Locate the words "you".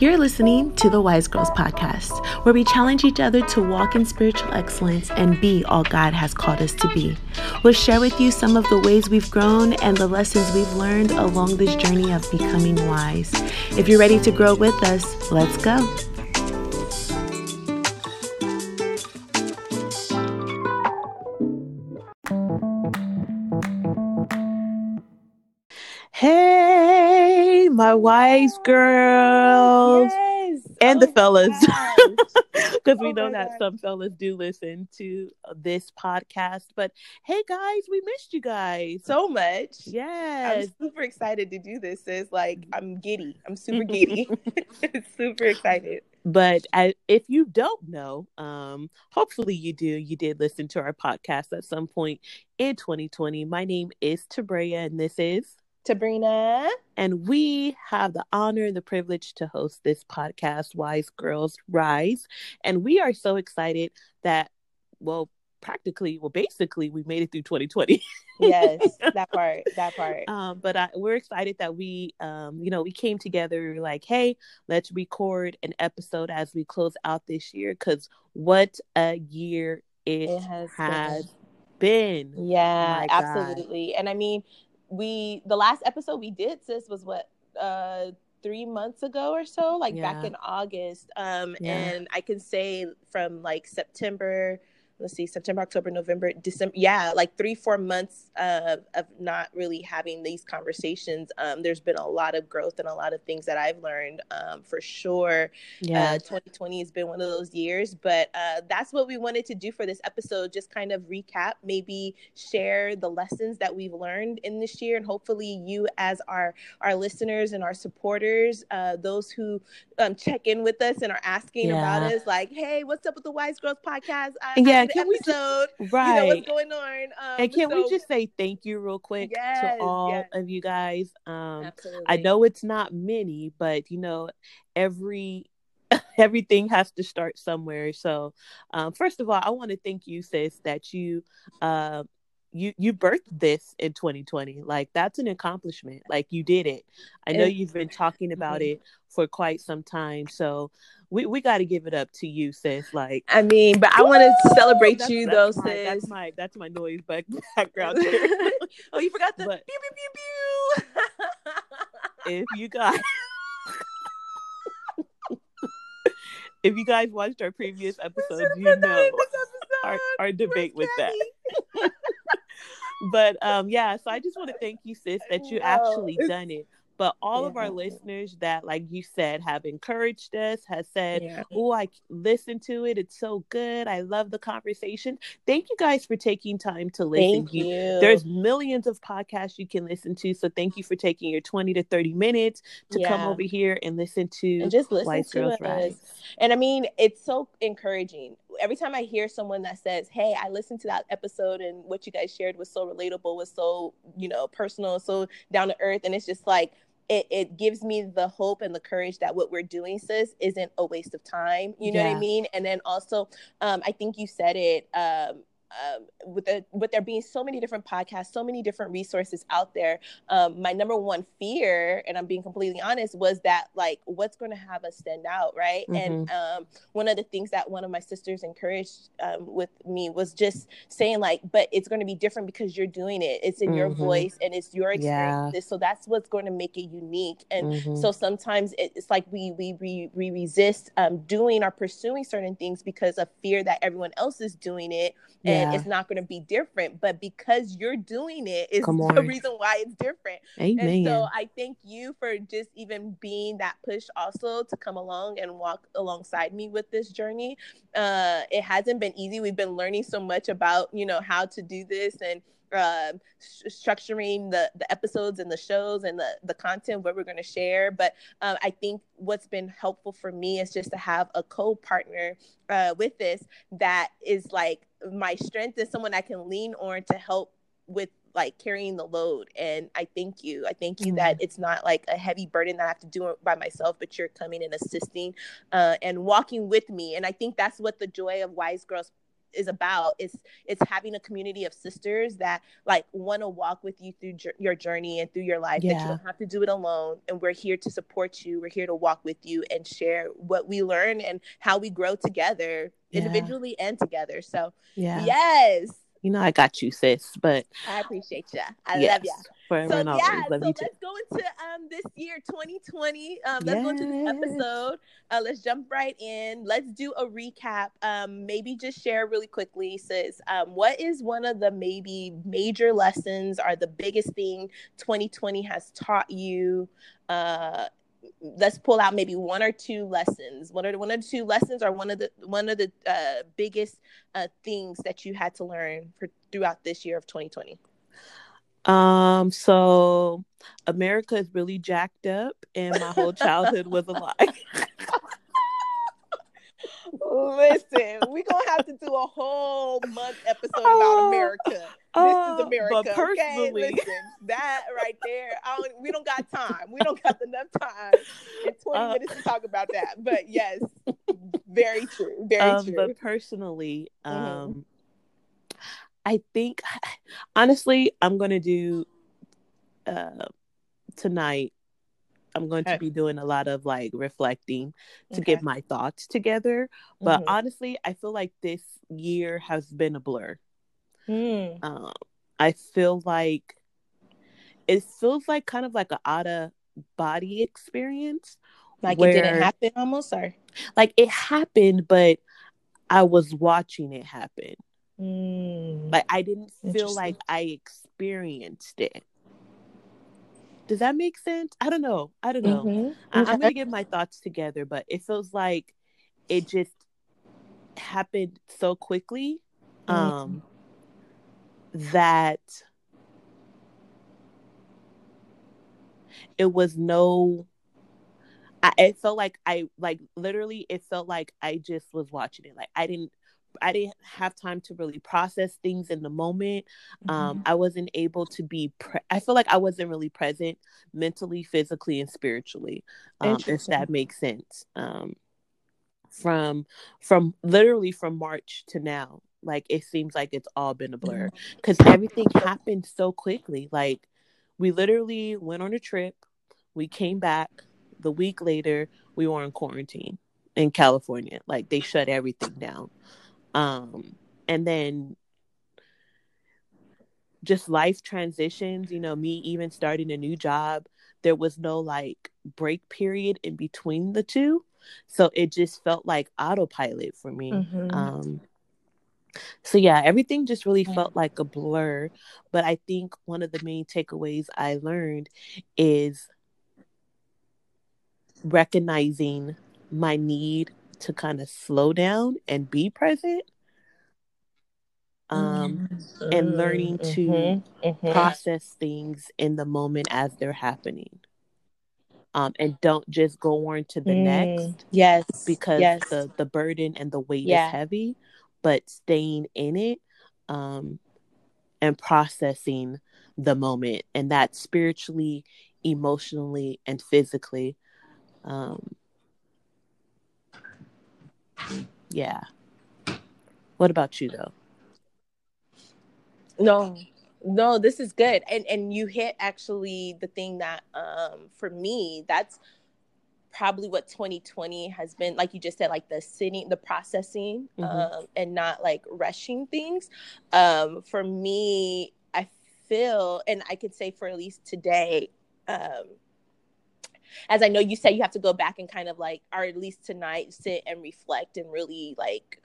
8.20-8.30, 38.34-38.42, 47.28-47.46, 49.54-49.72, 49.86-50.16, 72.62-72.70, 115.64-115.86, 126.08-126.14, 128.64-128.78, 130.48-130.60, 133.90-133.98, 140.06-140.22, 140.92-141.22, 142.52-142.72, 142.78-142.92, 146.30-146.42, 152.26-152.52, 155.10-155.26, 158.98-159.10, 162.56-162.68, 166.76-166.84, 168.56-168.74, 174.84-174.94, 175.50-175.58, 178.90-179.04, 185.70-185.76, 187.52-188.00, 189.58-189.68, 190.76-190.82, 202.06-202.12, 204.16-204.28, 211.80-211.90, 214.18-214.26, 251.82-252.14, 260.92-261.06, 280.44-280.64, 281.04-281.14, 294.00-294.12, 296.02-296.08, 298.44-298.60, 299.42-299.64, 306.22-306.30, 306.82-306.90, 308.52-308.60, 309.24-309.32, 310.68-310.74, 326.30-326.88, 335.24-335.34, 459.10-459.20, 514.40-514.48, 519.12-519.26, 525.74-525.80, 538.00-538.16, 538.30-538.42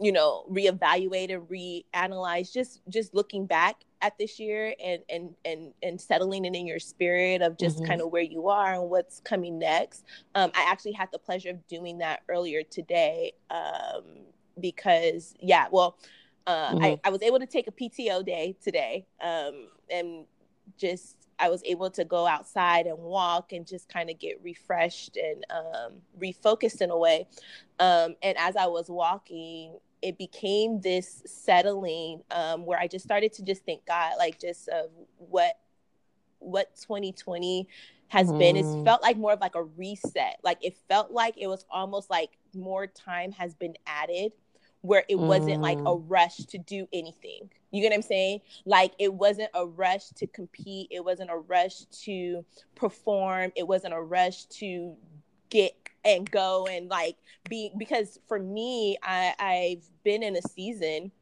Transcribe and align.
you 0.00 0.12
know 0.12 0.44
reevaluate 0.50 1.32
and 1.32 1.48
reanalyze 1.48 2.52
just 2.52 2.80
just 2.88 3.14
looking 3.14 3.46
back 3.46 3.76
at 4.02 4.18
this 4.18 4.38
year 4.40 4.74
and 4.84 5.02
and 5.08 5.34
and 5.44 5.72
and 5.82 6.00
settling 6.00 6.44
it 6.44 6.54
in 6.54 6.66
your 6.66 6.80
spirit 6.80 7.40
of 7.42 7.56
just 7.56 7.78
Mhm. 7.78 7.86
kind 7.86 8.00
of 8.02 8.10
where 8.10 8.22
you 8.22 8.48
are 8.48 8.74
and 8.74 8.90
what's 8.90 9.20
coming 9.20 9.58
next 9.58 10.04
um 10.34 10.50
i 10.54 10.64
actually 10.70 10.92
had 10.92 11.08
the 11.12 11.18
pleasure 11.18 11.50
of 11.50 11.66
doing 11.68 11.98
that 11.98 12.20
earlier 12.28 12.62
today 12.64 13.32
um 13.50 14.04
because 14.60 15.34
yeah 15.40 15.66
well 15.70 15.96
uh 16.46 16.74
I, 16.80 16.96
Mhm. 16.96 17.00
I 17.04 17.10
was 17.10 17.22
able 17.22 17.38
to 17.38 17.46
take 17.46 17.68
a 17.68 17.72
pto 17.72 18.24
day 18.24 18.56
today 18.62 19.06
um 19.22 19.68
and 19.90 20.26
just 20.76 21.16
I 21.38 21.48
was 21.48 21.62
able 21.64 21.90
to 21.92 22.04
go 22.04 22.26
outside 22.26 22.86
and 22.86 22.98
walk 22.98 23.52
and 23.52 23.66
just 23.66 23.88
kind 23.88 24.08
of 24.10 24.18
get 24.18 24.40
refreshed 24.44 25.16
and 25.16 25.44
um, 25.50 25.94
refocused 26.20 26.80
in 26.80 26.90
a 26.90 26.96
way. 26.96 27.26
Um, 27.80 28.14
and 28.22 28.38
as 28.38 28.54
I 28.54 28.66
was 28.66 28.88
walking, 28.88 29.76
it 30.02 30.18
became 30.18 30.80
this 30.80 31.22
settling 31.26 32.22
um, 32.30 32.66
where 32.66 32.78
I 32.78 32.88
just 32.88 33.04
started 33.04 33.32
to 33.34 33.42
just 33.44 33.64
think, 33.64 33.86
God, 33.86 34.14
like 34.18 34.40
just 34.40 34.68
of 34.68 34.90
what 35.18 35.58
what 36.38 36.74
2020 36.76 37.68
has 38.08 38.32
been. 38.32 38.56
It's 38.56 38.74
Mhm. 38.74 38.84
felt 38.84 39.02
like 39.02 39.16
more 39.16 39.32
of 39.32 39.40
like 39.40 39.54
a 39.54 39.62
reset. 39.62 40.38
Like 40.42 40.58
it 40.64 40.76
felt 40.88 41.12
like 41.12 41.34
it 41.38 41.46
was 41.46 41.64
almost 41.70 42.10
like 42.10 42.38
more 42.54 42.86
time 42.86 43.32
has 43.32 43.54
been 43.54 43.74
added 43.86 44.32
where 44.82 45.04
it 45.08 45.14
wasn't 45.18 45.60
like 45.62 45.80
a 45.86 45.94
Mm. 45.94 46.04
rush 46.08 46.38
to 46.46 46.58
do 46.58 46.88
anything. 46.92 47.50
You 47.70 47.80
get 47.80 47.90
what 47.90 47.94
I'm 47.96 48.02
saying? 48.02 48.40
Like 48.64 48.92
it 48.98 49.14
wasn't 49.14 49.50
a 49.54 49.64
rush 49.64 50.08
to 50.10 50.26
compete. 50.26 50.88
It 50.90 51.04
wasn't 51.04 51.30
a 51.30 51.36
rush 51.36 51.84
to 52.04 52.44
perform. 52.74 53.52
It 53.54 53.66
wasn't 53.68 53.94
a 53.94 54.02
rush 54.02 54.46
to 54.46 54.96
get 55.50 55.81
and 56.04 56.30
go 56.30 56.66
and 56.66 56.88
like 56.88 57.16
be 57.48 57.70
because 57.78 58.18
for 58.28 58.38
me, 58.38 58.96
I, 59.02 59.34
I've 59.38 59.88
been 60.04 60.22
in 60.22 60.36
a 60.36 60.42
season 60.42 61.12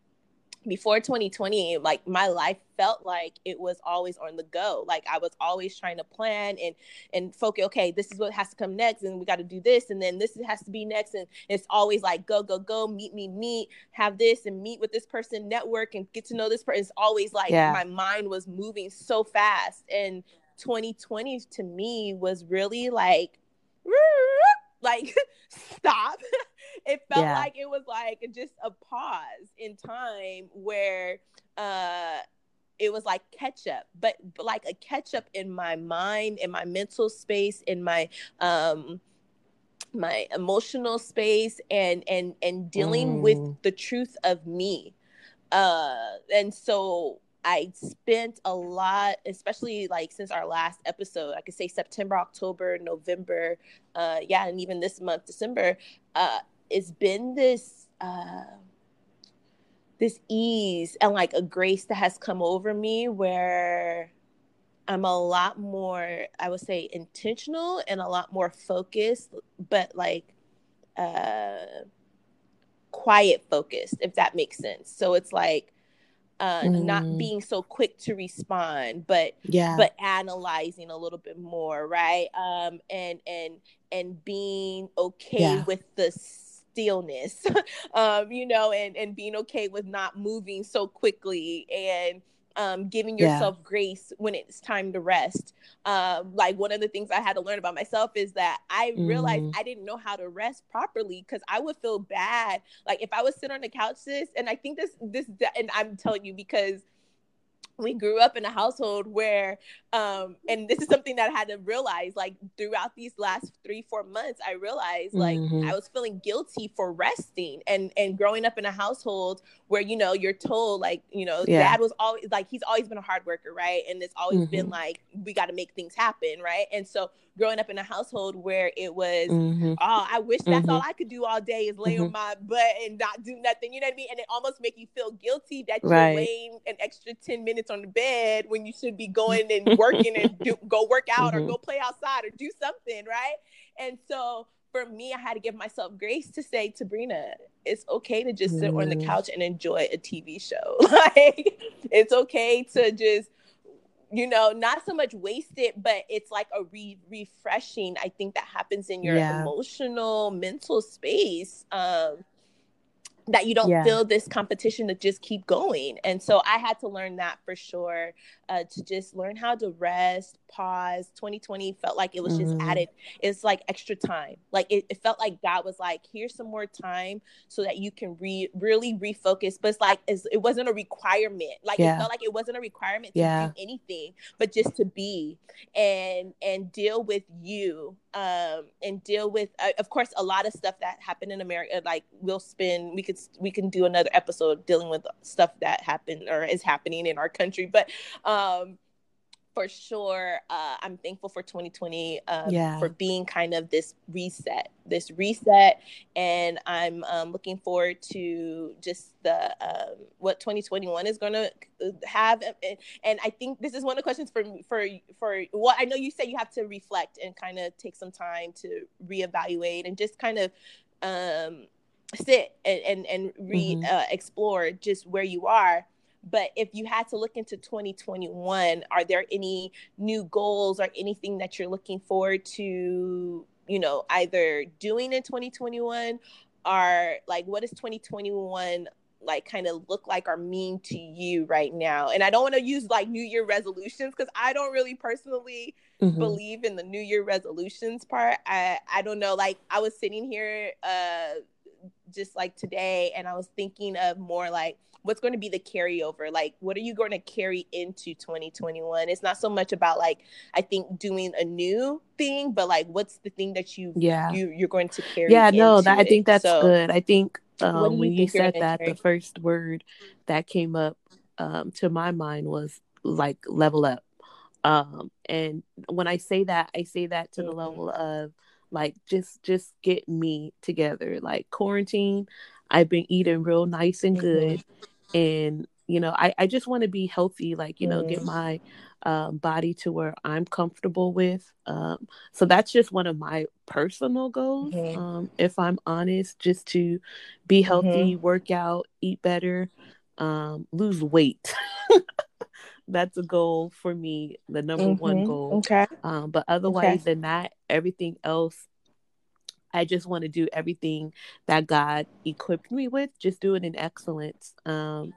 before 0.68 1.00
2020 1.00 1.78
like 1.78 2.06
my 2.06 2.26
life 2.26 2.58
felt 2.76 3.04
like 3.06 3.32
it 3.46 3.58
was 3.58 3.80
always 3.82 4.18
on 4.18 4.36
the 4.36 4.42
go 4.42 4.84
like 4.86 5.02
i 5.10 5.16
was 5.16 5.30
always 5.40 5.78
trying 5.78 5.96
to 5.96 6.04
plan 6.04 6.56
and 6.62 6.74
and 7.14 7.34
focus 7.34 7.64
okay 7.64 7.90
this 7.90 8.12
is 8.12 8.18
what 8.18 8.30
has 8.30 8.50
to 8.50 8.56
come 8.56 8.76
next 8.76 9.02
and 9.02 9.18
we 9.18 9.24
got 9.24 9.36
to 9.36 9.42
do 9.42 9.58
this 9.60 9.88
and 9.88 10.02
then 10.02 10.18
this 10.18 10.36
has 10.46 10.62
to 10.62 10.70
be 10.70 10.84
next 10.84 11.14
and 11.14 11.26
it's 11.48 11.66
always 11.70 12.02
like 12.02 12.26
go 12.26 12.42
go 12.42 12.58
go 12.58 12.86
meet 12.86 13.14
me 13.14 13.26
meet 13.26 13.68
have 13.92 14.18
this 14.18 14.44
and 14.44 14.62
meet 14.62 14.78
with 14.80 14.92
this 14.92 15.06
person 15.06 15.48
network 15.48 15.94
and 15.94 16.12
get 16.12 16.26
to 16.26 16.34
know 16.34 16.48
this 16.50 16.62
person 16.62 16.80
it's 16.82 16.92
always 16.94 17.32
like 17.32 17.50
Yeah. 17.52 17.72
my 17.72 17.84
mind 17.84 18.28
was 18.28 18.46
moving 18.46 18.90
so 18.90 19.24
fast 19.24 19.84
and 19.90 20.22
2020 20.58 21.40
to 21.52 21.62
me 21.62 22.12
was 22.12 22.44
really 22.44 22.90
like 22.90 23.38
like 24.82 25.14
stop 25.48 26.18
it 26.86 27.00
felt 27.08 27.22
Yeah. 27.22 27.32
like 27.32 27.56
it 27.58 27.68
was 27.68 27.82
like 27.86 28.24
just 28.34 28.54
a 28.64 28.70
pause 28.70 29.52
in 29.58 29.76
time 29.76 30.48
where 30.52 31.18
uh 31.56 32.18
it 32.78 32.92
was 32.92 33.04
like 33.04 33.22
catch 33.38 33.66
up 33.66 33.86
but, 33.98 34.16
but 34.36 34.44
like 34.46 34.64
a 34.66 34.74
catch 34.74 35.14
up 35.14 35.24
in 35.34 35.50
my 35.52 35.76
mind 35.76 36.38
in 36.38 36.50
my 36.50 36.64
mental 36.64 37.08
space 37.10 37.62
in 37.66 37.82
my 37.82 38.08
um 38.40 39.00
my 39.92 40.26
emotional 40.34 40.98
space 40.98 41.60
and 41.70 42.04
and 42.08 42.34
and 42.42 42.70
dealing 42.70 43.20
Mm. 43.20 43.22
with 43.22 43.38
the 43.62 43.72
truth 43.72 44.16
of 44.24 44.46
me 44.46 44.94
uh 45.52 46.16
and 46.34 46.54
so 46.54 47.20
I 47.44 47.72
spent 47.74 48.40
a 48.44 48.54
lot, 48.54 49.16
especially 49.26 49.88
like 49.88 50.12
since 50.12 50.30
our 50.30 50.46
last 50.46 50.80
episode. 50.84 51.34
I 51.36 51.40
could 51.40 51.54
say 51.54 51.68
September, 51.68 52.18
October, 52.18 52.78
November, 52.78 53.56
uh, 53.94 54.18
yeah, 54.28 54.46
and 54.46 54.60
even 54.60 54.80
this 54.80 55.00
month, 55.00 55.26
December. 55.26 55.78
Uh, 56.14 56.38
it's 56.68 56.90
been 56.90 57.34
this 57.34 57.86
uh, 58.00 58.44
this 59.98 60.18
ease 60.28 60.96
and 61.00 61.12
like 61.12 61.32
a 61.34 61.42
grace 61.42 61.84
that 61.84 61.96
has 61.96 62.18
come 62.18 62.42
over 62.42 62.72
me 62.74 63.08
where 63.08 64.10
I'm 64.88 65.04
a 65.04 65.18
lot 65.18 65.58
more, 65.58 66.26
I 66.38 66.48
would 66.48 66.60
say, 66.60 66.88
intentional 66.92 67.82
and 67.86 68.00
a 68.00 68.08
lot 68.08 68.32
more 68.32 68.50
focused, 68.50 69.34
but 69.68 69.94
like 69.94 70.34
uh, 70.96 71.58
quiet 72.90 73.44
focused, 73.48 73.94
if 74.00 74.14
that 74.14 74.34
makes 74.34 74.56
sense. 74.58 74.90
So 74.90 75.14
it's 75.14 75.32
like 75.32 75.72
uh, 76.40 76.68
not 76.78 77.04
Mm. 77.10 77.18
being 77.18 77.42
so 77.42 77.62
quick 77.62 77.98
to 78.00 78.14
respond, 78.14 79.06
but 79.06 79.34
Yeah. 79.44 79.76
but 79.76 79.94
analyzing 80.00 80.90
a 80.90 80.96
little 80.96 81.18
bit 81.18 81.38
more 81.38 81.86
right 81.86 82.28
um 82.36 82.80
and 82.90 83.20
and 83.26 83.54
and 83.92 84.24
being 84.24 84.88
okay 84.98 85.40
Yeah. 85.40 85.64
with 85.66 85.82
the 85.96 86.10
stillness 86.12 87.46
um 87.94 88.30
you 88.32 88.46
know 88.46 88.72
and 88.72 88.96
and 88.96 89.14
being 89.16 89.36
okay 89.36 89.68
with 89.68 89.86
not 89.86 90.18
moving 90.18 90.64
so 90.64 90.86
quickly 90.86 91.66
and 91.74 92.22
um 92.56 92.88
giving 92.88 93.18
Yeah. 93.18 93.26
yourself 93.32 93.62
grace 93.62 94.12
when 94.18 94.34
it's 94.34 94.60
time 94.60 94.92
to 94.92 95.00
rest 95.00 95.54
um 95.86 96.34
like 96.34 96.56
one 96.56 96.72
of 96.72 96.80
the 96.80 96.88
things 96.88 97.10
i 97.10 97.20
had 97.20 97.34
to 97.34 97.40
learn 97.40 97.58
about 97.58 97.74
myself 97.74 98.10
is 98.14 98.32
that 98.32 98.58
i 98.70 98.92
realized 98.96 99.44
Mm. 99.44 99.52
i 99.56 99.62
didn't 99.62 99.84
know 99.84 99.96
how 99.96 100.16
to 100.16 100.28
rest 100.28 100.62
properly 100.70 101.24
because 101.26 101.42
i 101.48 101.60
would 101.60 101.76
feel 101.76 101.98
bad 101.98 102.62
like 102.86 103.02
if 103.02 103.10
i 103.12 103.22
would 103.22 103.34
sit 103.34 103.50
on 103.50 103.60
the 103.60 103.68
couch 103.68 103.96
sis 103.96 104.28
and 104.36 104.48
i 104.48 104.54
think 104.56 104.76
this 104.78 104.90
this 105.00 105.26
and 105.56 105.70
i'm 105.74 105.96
telling 105.96 106.24
you 106.24 106.34
because 106.34 106.82
we 107.82 107.94
grew 107.94 108.20
up 108.20 108.36
in 108.36 108.44
a 108.44 108.50
household 108.50 109.06
where 109.06 109.58
um 109.92 110.36
and 110.48 110.68
this 110.68 110.78
is 110.80 110.88
something 110.88 111.16
that 111.16 111.28
i 111.30 111.32
had 111.32 111.48
to 111.48 111.56
realize 111.58 112.14
like 112.16 112.34
throughout 112.56 112.94
these 112.94 113.12
last 113.18 113.52
three 113.64 113.82
four 113.88 114.02
months 114.04 114.40
i 114.46 114.52
realized 114.52 115.14
like 115.14 115.38
Mhm. 115.38 115.68
i 115.68 115.74
was 115.74 115.88
feeling 115.88 116.20
guilty 116.22 116.72
for 116.76 116.92
resting 116.92 117.62
and 117.66 117.92
and 117.96 118.16
growing 118.16 118.44
up 118.44 118.56
in 118.58 118.64
a 118.64 118.70
household 118.70 119.42
where 119.68 119.80
you 119.80 119.96
know 119.96 120.12
you're 120.12 120.32
told 120.32 120.80
like 120.80 121.02
you 121.12 121.24
know 121.24 121.44
Yeah. 121.48 121.60
dad 121.70 121.80
was 121.80 121.92
always 121.98 122.26
like 122.30 122.48
he's 122.50 122.62
always 122.62 122.88
been 122.88 122.98
a 122.98 123.02
hard 123.02 123.26
worker 123.26 123.52
right 123.52 123.82
and 123.88 124.02
it's 124.02 124.14
always 124.16 124.46
been 124.46 124.66
Mhm. 124.66 124.70
like 124.72 125.00
we 125.24 125.32
got 125.32 125.46
to 125.46 125.52
make 125.54 125.72
things 125.72 125.94
happen 125.94 126.40
right 126.42 126.66
and 126.72 126.86
so 126.86 127.10
growing 127.38 127.58
up 127.58 127.70
in 127.70 127.78
a 127.78 127.82
household 127.82 128.36
where 128.36 128.70
it 128.76 128.94
was 128.94 129.28
Mhm. 129.30 129.76
oh, 129.80 130.06
I 130.10 130.18
wish 130.20 130.40
that's 130.42 130.68
all 130.68 130.82
I 130.84 130.92
could 130.92 131.08
do 131.08 131.24
all 131.24 131.40
day 131.40 131.62
is 131.68 131.78
lay 131.78 131.96
on 131.98 132.12
my 132.12 132.34
butt 132.42 132.60
and 132.84 132.98
not 132.98 133.22
do 133.22 133.34
nothing. 133.36 133.72
You 133.72 133.80
know 133.80 133.86
what 133.86 133.94
I 133.94 133.96
mean? 133.96 134.08
And 134.10 134.18
it 134.18 134.26
almost 134.28 134.60
make 134.60 134.76
you 134.76 134.86
feel 134.94 135.12
guilty 135.12 135.64
that 135.68 135.80
you're 135.82 135.90
Right. 135.90 136.16
laying 136.16 136.58
an 136.66 136.74
extra 136.80 137.14
10 137.14 137.44
minutes 137.44 137.69
on 137.70 137.82
the 137.82 137.88
bed 137.88 138.44
when 138.48 138.66
you 138.66 138.72
should 138.72 138.96
be 138.96 139.06
going 139.22 139.50
and 139.50 139.78
working 139.78 140.16
and 140.16 140.38
do, 140.42 140.56
go 140.68 140.86
work 140.88 141.08
out 141.10 141.34
or 141.34 141.40
Mhm. 141.40 141.46
go 141.48 141.56
play 141.56 141.78
outside 141.78 142.24
or 142.24 142.30
do 142.36 142.50
something, 142.60 143.04
right? 143.06 143.36
And 143.78 143.98
so 144.08 144.46
for 144.72 144.86
me, 144.86 145.12
I 145.12 145.18
had 145.18 145.34
to 145.34 145.40
give 145.40 145.54
myself 145.54 145.96
grace 145.98 146.30
to 146.32 146.42
say 146.42 146.68
to 146.76 146.84
Brina, 146.84 147.32
it's 147.64 147.84
okay 147.88 148.22
to 148.24 148.32
just 148.32 148.58
sit 148.58 148.72
on 148.74 148.88
the 148.88 148.96
couch 148.96 149.28
and 149.32 149.42
enjoy 149.42 149.88
a 149.92 149.96
TV 149.96 150.38
show. 150.38 150.76
like 150.92 151.58
it's 151.90 152.12
okay 152.12 152.62
to 152.74 152.92
just 152.92 153.30
you 154.12 154.26
know, 154.26 154.50
not 154.50 154.84
so 154.84 154.92
much 154.92 155.14
waste 155.14 155.52
it, 155.56 155.80
but 155.80 156.02
it's 156.08 156.32
like 156.32 156.48
a 156.58 156.64
re- 156.64 156.98
refreshing. 157.08 157.94
I 158.02 158.08
think 158.08 158.34
that 158.34 158.44
happens 158.44 158.90
in 158.90 159.04
your 159.04 159.14
Yeah. 159.14 159.40
emotional, 159.42 160.32
mental 160.32 160.82
space. 160.82 161.64
Um, 161.70 162.24
that 163.32 163.46
you 163.46 163.54
don't 163.54 163.70
Yeah. 163.70 163.82
feel 163.82 164.04
this 164.04 164.28
competition 164.28 164.88
to 164.88 164.94
just 164.94 165.22
keep 165.22 165.46
going. 165.46 165.98
And 166.04 166.22
so 166.22 166.42
I 166.44 166.58
had 166.58 166.78
to 166.80 166.88
learn 166.88 167.16
that 167.16 167.38
for 167.44 167.56
sure, 167.56 168.12
uh, 168.50 168.64
to 168.68 168.82
just 168.82 169.14
learn 169.14 169.36
how 169.36 169.54
to 169.54 169.70
rest, 169.78 170.38
pause. 170.50 171.10
2020 171.14 171.72
felt 171.80 171.96
like 171.96 172.16
it 172.16 172.22
was 172.22 172.36
just 172.36 172.52
Mhm. 172.56 172.68
added, 172.68 172.88
it's 173.22 173.44
like 173.44 173.62
extra 173.68 173.94
time. 173.94 174.36
Like 174.50 174.66
it, 174.70 174.84
it 174.90 175.00
felt 175.02 175.18
like 175.20 175.40
God 175.40 175.64
was 175.64 175.78
like, 175.78 176.02
here's 176.12 176.34
some 176.34 176.48
more 176.48 176.66
time 176.66 177.22
so 177.48 177.62
that 177.62 177.78
you 177.78 177.92
can 177.92 178.16
re- 178.18 178.50
really 178.54 178.94
refocus. 178.94 179.56
But 179.60 179.68
it's 179.68 179.80
like, 179.80 180.00
it's, 180.08 180.26
it 180.32 180.38
wasn't 180.42 180.68
a 180.68 180.72
requirement. 180.72 181.52
Like 181.62 181.78
Yeah. 181.78 181.94
it 181.94 181.98
felt 181.98 182.10
like 182.10 182.24
it 182.24 182.32
wasn't 182.32 182.56
a 182.56 182.60
requirement 182.60 183.14
to 183.14 183.20
Yeah. 183.20 183.46
do 183.48 183.62
anything, 183.62 184.14
but 184.38 184.52
just 184.52 184.76
to 184.76 184.84
be 184.84 185.38
and 185.76 186.34
and 186.42 186.72
deal 186.72 187.02
with 187.04 187.22
you 187.40 187.96
um 188.14 188.64
and 188.82 189.04
deal 189.04 189.30
with 189.30 189.50
uh, 189.60 189.70
of 189.78 189.88
course 189.88 190.12
a 190.16 190.22
lot 190.22 190.44
of 190.46 190.52
stuff 190.52 190.74
that 190.80 190.96
happened 191.00 191.30
in 191.30 191.40
america 191.40 191.80
like 191.84 192.02
we'll 192.20 192.40
spend 192.40 192.92
we 192.94 193.02
could 193.02 193.16
we 193.38 193.50
can 193.52 193.68
do 193.68 193.84
another 193.84 194.10
episode 194.12 194.64
dealing 194.66 194.88
with 194.88 195.06
stuff 195.22 195.50
that 195.60 195.80
happened 195.82 196.28
or 196.28 196.42
is 196.44 196.62
happening 196.62 197.06
in 197.06 197.18
our 197.18 197.28
country 197.28 197.66
but 197.66 197.88
um 198.24 198.39
for 199.54 199.68
sure 199.68 200.38
uh 200.48 200.76
i'm 200.80 200.96
thankful 200.98 201.28
for 201.28 201.42
2020 201.42 202.20
um, 202.28 202.50
Yeah. 202.52 202.78
for 202.78 202.88
being 202.88 203.24
kind 203.26 203.52
of 203.52 203.68
this 203.68 203.94
reset 204.12 204.68
this 204.86 205.10
reset 205.10 205.80
and 206.14 206.58
i'm 206.66 207.02
um, 207.04 207.32
looking 207.32 207.56
forward 207.58 208.00
to 208.00 208.74
just 208.80 209.12
the 209.24 209.50
um, 209.60 209.96
what 210.18 210.38
2021 210.38 211.06
is 211.06 211.18
going 211.18 211.32
to 211.32 211.50
have 212.04 212.42
and, 212.62 212.76
and 213.02 213.18
i 213.24 213.30
think 213.30 213.60
this 213.60 213.74
is 213.74 213.82
one 213.82 213.92
of 213.92 213.96
the 213.96 214.02
questions 214.02 214.30
for 214.30 214.44
for 214.68 214.86
for 215.18 215.44
well 215.52 215.74
i 215.78 215.84
know 215.84 215.96
you 215.96 216.10
said 216.12 216.24
you 216.28 216.38
have 216.38 216.50
to 216.50 216.62
reflect 216.62 217.18
and 217.22 217.34
kind 217.34 217.58
of 217.58 217.76
take 217.76 217.96
some 217.96 218.12
time 218.12 218.52
to 218.54 218.86
reevaluate 219.08 219.86
and 219.86 219.98
just 219.98 220.18
kind 220.18 220.38
of 220.38 220.52
um 221.02 221.66
sit 222.14 222.52
and 222.64 222.80
and, 222.82 223.06
and 223.06 223.32
re 223.38 223.76
Mhm. 223.76 223.92
uh, 223.92 224.04
explore 224.10 224.70
just 224.70 225.06
where 225.06 225.22
you 225.24 225.46
are 225.46 225.86
but 226.28 226.50
if 226.56 226.68
you 226.72 226.84
had 226.84 227.08
to 227.08 227.16
look 227.16 227.36
into 227.36 227.56
2021 227.56 228.84
are 228.90 229.04
there 229.04 229.24
any 229.32 229.72
new 229.98 230.24
goals 230.24 230.78
or 230.80 230.88
anything 230.96 231.38
that 231.38 231.58
you're 231.58 231.68
looking 231.68 232.00
forward 232.00 232.44
to 232.44 233.46
you 233.66 233.78
know 233.78 234.04
either 234.10 234.64
doing 234.78 235.12
in 235.12 235.22
2021 235.22 236.18
or 236.66 237.14
like 237.26 237.46
what 237.46 237.62
does 237.62 237.70
2021 237.70 238.86
like 239.22 239.44
kind 239.44 239.66
of 239.66 239.82
look 239.88 240.06
like 240.06 240.28
or 240.28 240.36
mean 240.36 240.78
to 240.80 240.98
you 240.98 241.44
right 241.46 241.74
now 241.74 242.08
and 242.08 242.22
i 242.22 242.30
don't 242.30 242.42
want 242.42 242.54
to 242.54 242.62
use 242.62 242.88
like 242.88 243.08
new 243.08 243.22
year 243.22 243.44
resolutions 243.44 244.14
because 244.16 244.30
i 244.34 244.52
don't 244.52 244.72
really 244.72 244.94
personally 244.94 245.74
Mhm. 246.02 246.18
believe 246.18 246.64
in 246.64 246.76
the 246.76 246.82
new 246.82 247.00
year 247.00 247.22
resolutions 247.22 248.06
part 248.06 248.36
i 248.46 248.78
i 248.92 249.02
don't 249.02 249.18
know 249.18 249.34
like 249.34 249.58
i 249.70 249.78
was 249.78 249.98
sitting 249.98 250.30
here 250.30 250.72
uh 250.82 251.34
just 252.14 252.34
like 252.34 252.56
today 252.56 253.12
and 253.14 253.28
i 253.28 253.34
was 253.34 253.48
thinking 253.54 253.96
of 253.96 254.18
more 254.18 254.50
like 254.50 254.78
what's 255.02 255.20
going 255.20 255.32
to 255.32 255.38
be 255.38 255.48
the 255.48 255.58
carryover 255.58 256.30
like 256.32 256.54
what 256.60 256.76
are 256.76 256.80
you 256.80 256.94
going 256.94 257.10
to 257.10 257.18
carry 257.18 257.66
into 257.72 258.14
2021 258.14 259.08
it's 259.08 259.22
not 259.22 259.36
so 259.38 259.48
much 259.48 259.72
about 259.72 259.98
like 259.98 260.18
i 260.54 260.60
think 260.60 260.98
doing 260.98 261.32
a 261.38 261.44
new 261.44 262.00
thing 262.18 262.52
but 262.52 262.68
like 262.68 262.86
what's 262.86 263.18
the 263.18 263.30
thing 263.30 263.54
that 263.54 263.76
you 263.78 263.92
Yeah. 263.96 264.32
you 264.32 264.50
you're 264.50 264.68
going 264.68 264.88
to 264.90 265.02
carry 265.02 265.32
yeah 265.32 265.50
no 265.50 265.80
that 265.80 265.98
i 265.98 266.04
think 266.04 266.26
that's 266.26 266.42
So, 266.44 266.60
good 266.60 266.90
i 266.90 267.00
think 267.00 267.40
um, 267.60 267.92
you 267.92 267.98
when 267.98 268.12
you 268.12 268.28
said 268.28 268.54
that 268.60 268.78
carry? 268.78 268.92
the 268.92 268.96
first 268.96 269.38
word 269.38 269.84
that 270.26 270.46
came 270.46 270.76
up 270.76 270.96
um, 271.38 271.70
to 271.72 271.90
my 271.90 272.10
mind 272.10 272.46
was 272.46 272.80
like 273.02 273.38
level 273.46 273.84
up 273.84 274.02
um, 274.64 275.10
and 275.26 275.62
when 275.88 276.06
i 276.06 276.16
say 276.16 276.44
that 276.44 276.70
i 276.76 276.82
say 276.84 277.06
that 277.06 277.32
to 277.32 277.42
the 277.42 277.50
Mhm. 277.50 277.56
level 277.56 277.90
of 277.90 278.32
like 278.70 278.94
just 279.08 279.42
just 279.42 279.72
get 279.82 280.08
me 280.08 280.52
together 280.62 281.18
like 281.20 281.48
quarantine 281.50 282.28
I've 282.70 282.88
been 282.88 283.06
eating 283.10 283.42
real 283.42 283.66
nice 283.66 284.04
and 284.04 284.18
Mhm. 284.18 284.18
good, 284.18 284.62
and 285.14 285.66
you 285.86 286.00
know, 286.00 286.12
I 286.16 286.34
I 286.38 286.46
just 286.46 286.66
want 286.66 286.82
to 286.82 286.88
be 286.88 287.06
healthy, 287.06 287.54
like 287.56 287.80
you 287.80 287.88
know, 287.88 288.02
get 288.04 288.22
my 288.22 288.60
um, 289.04 289.38
body 289.38 289.74
to 289.74 289.92
where 289.92 290.14
I'm 290.24 290.44
comfortable 290.44 291.12
with. 291.12 291.50
Um, 291.66 292.06
so 292.32 292.44
that's 292.46 292.72
just 292.72 292.92
one 292.92 293.06
of 293.06 293.18
my 293.18 293.46
personal 293.66 294.28
goals. 294.30 294.74
Mhm. 294.74 294.94
Um, 294.94 295.30
if 295.38 295.58
I'm 295.58 295.78
honest, 295.86 296.38
just 296.38 296.66
to 296.68 297.00
be 297.46 297.62
Mm-hmm. 297.62 297.66
healthy, 297.68 298.16
work 298.16 298.50
out, 298.50 298.86
eat 299.00 299.22
better, 299.22 299.70
um, 300.18 300.66
lose 300.72 301.02
weight. 301.02 301.54
that's 302.88 303.16
a 303.16 303.22
goal 303.22 303.72
for 303.82 303.94
me, 303.94 304.36
the 304.48 304.62
number 304.62 304.90
one 304.90 305.20
Mhm. 305.20 305.22
goal. 305.22 305.60
Okay. 305.60 305.86
Um, 306.02 306.30
but 306.30 306.44
otherwise 306.48 307.04
than 307.04 307.22
that, 307.22 307.52
everything 307.68 308.16
else, 308.24 308.56
I 309.72 309.84
just 309.84 310.06
want 310.06 310.22
to 310.22 310.28
do 310.28 310.48
everything 310.52 311.12
that 311.46 311.66
God 311.66 312.06
equipped 312.24 312.70
me 312.70 312.88
with, 312.88 313.10
just 313.18 313.40
do 313.40 313.54
it 313.54 313.64
in 313.64 313.76
excellence. 313.76 314.54
Um, 314.66 315.14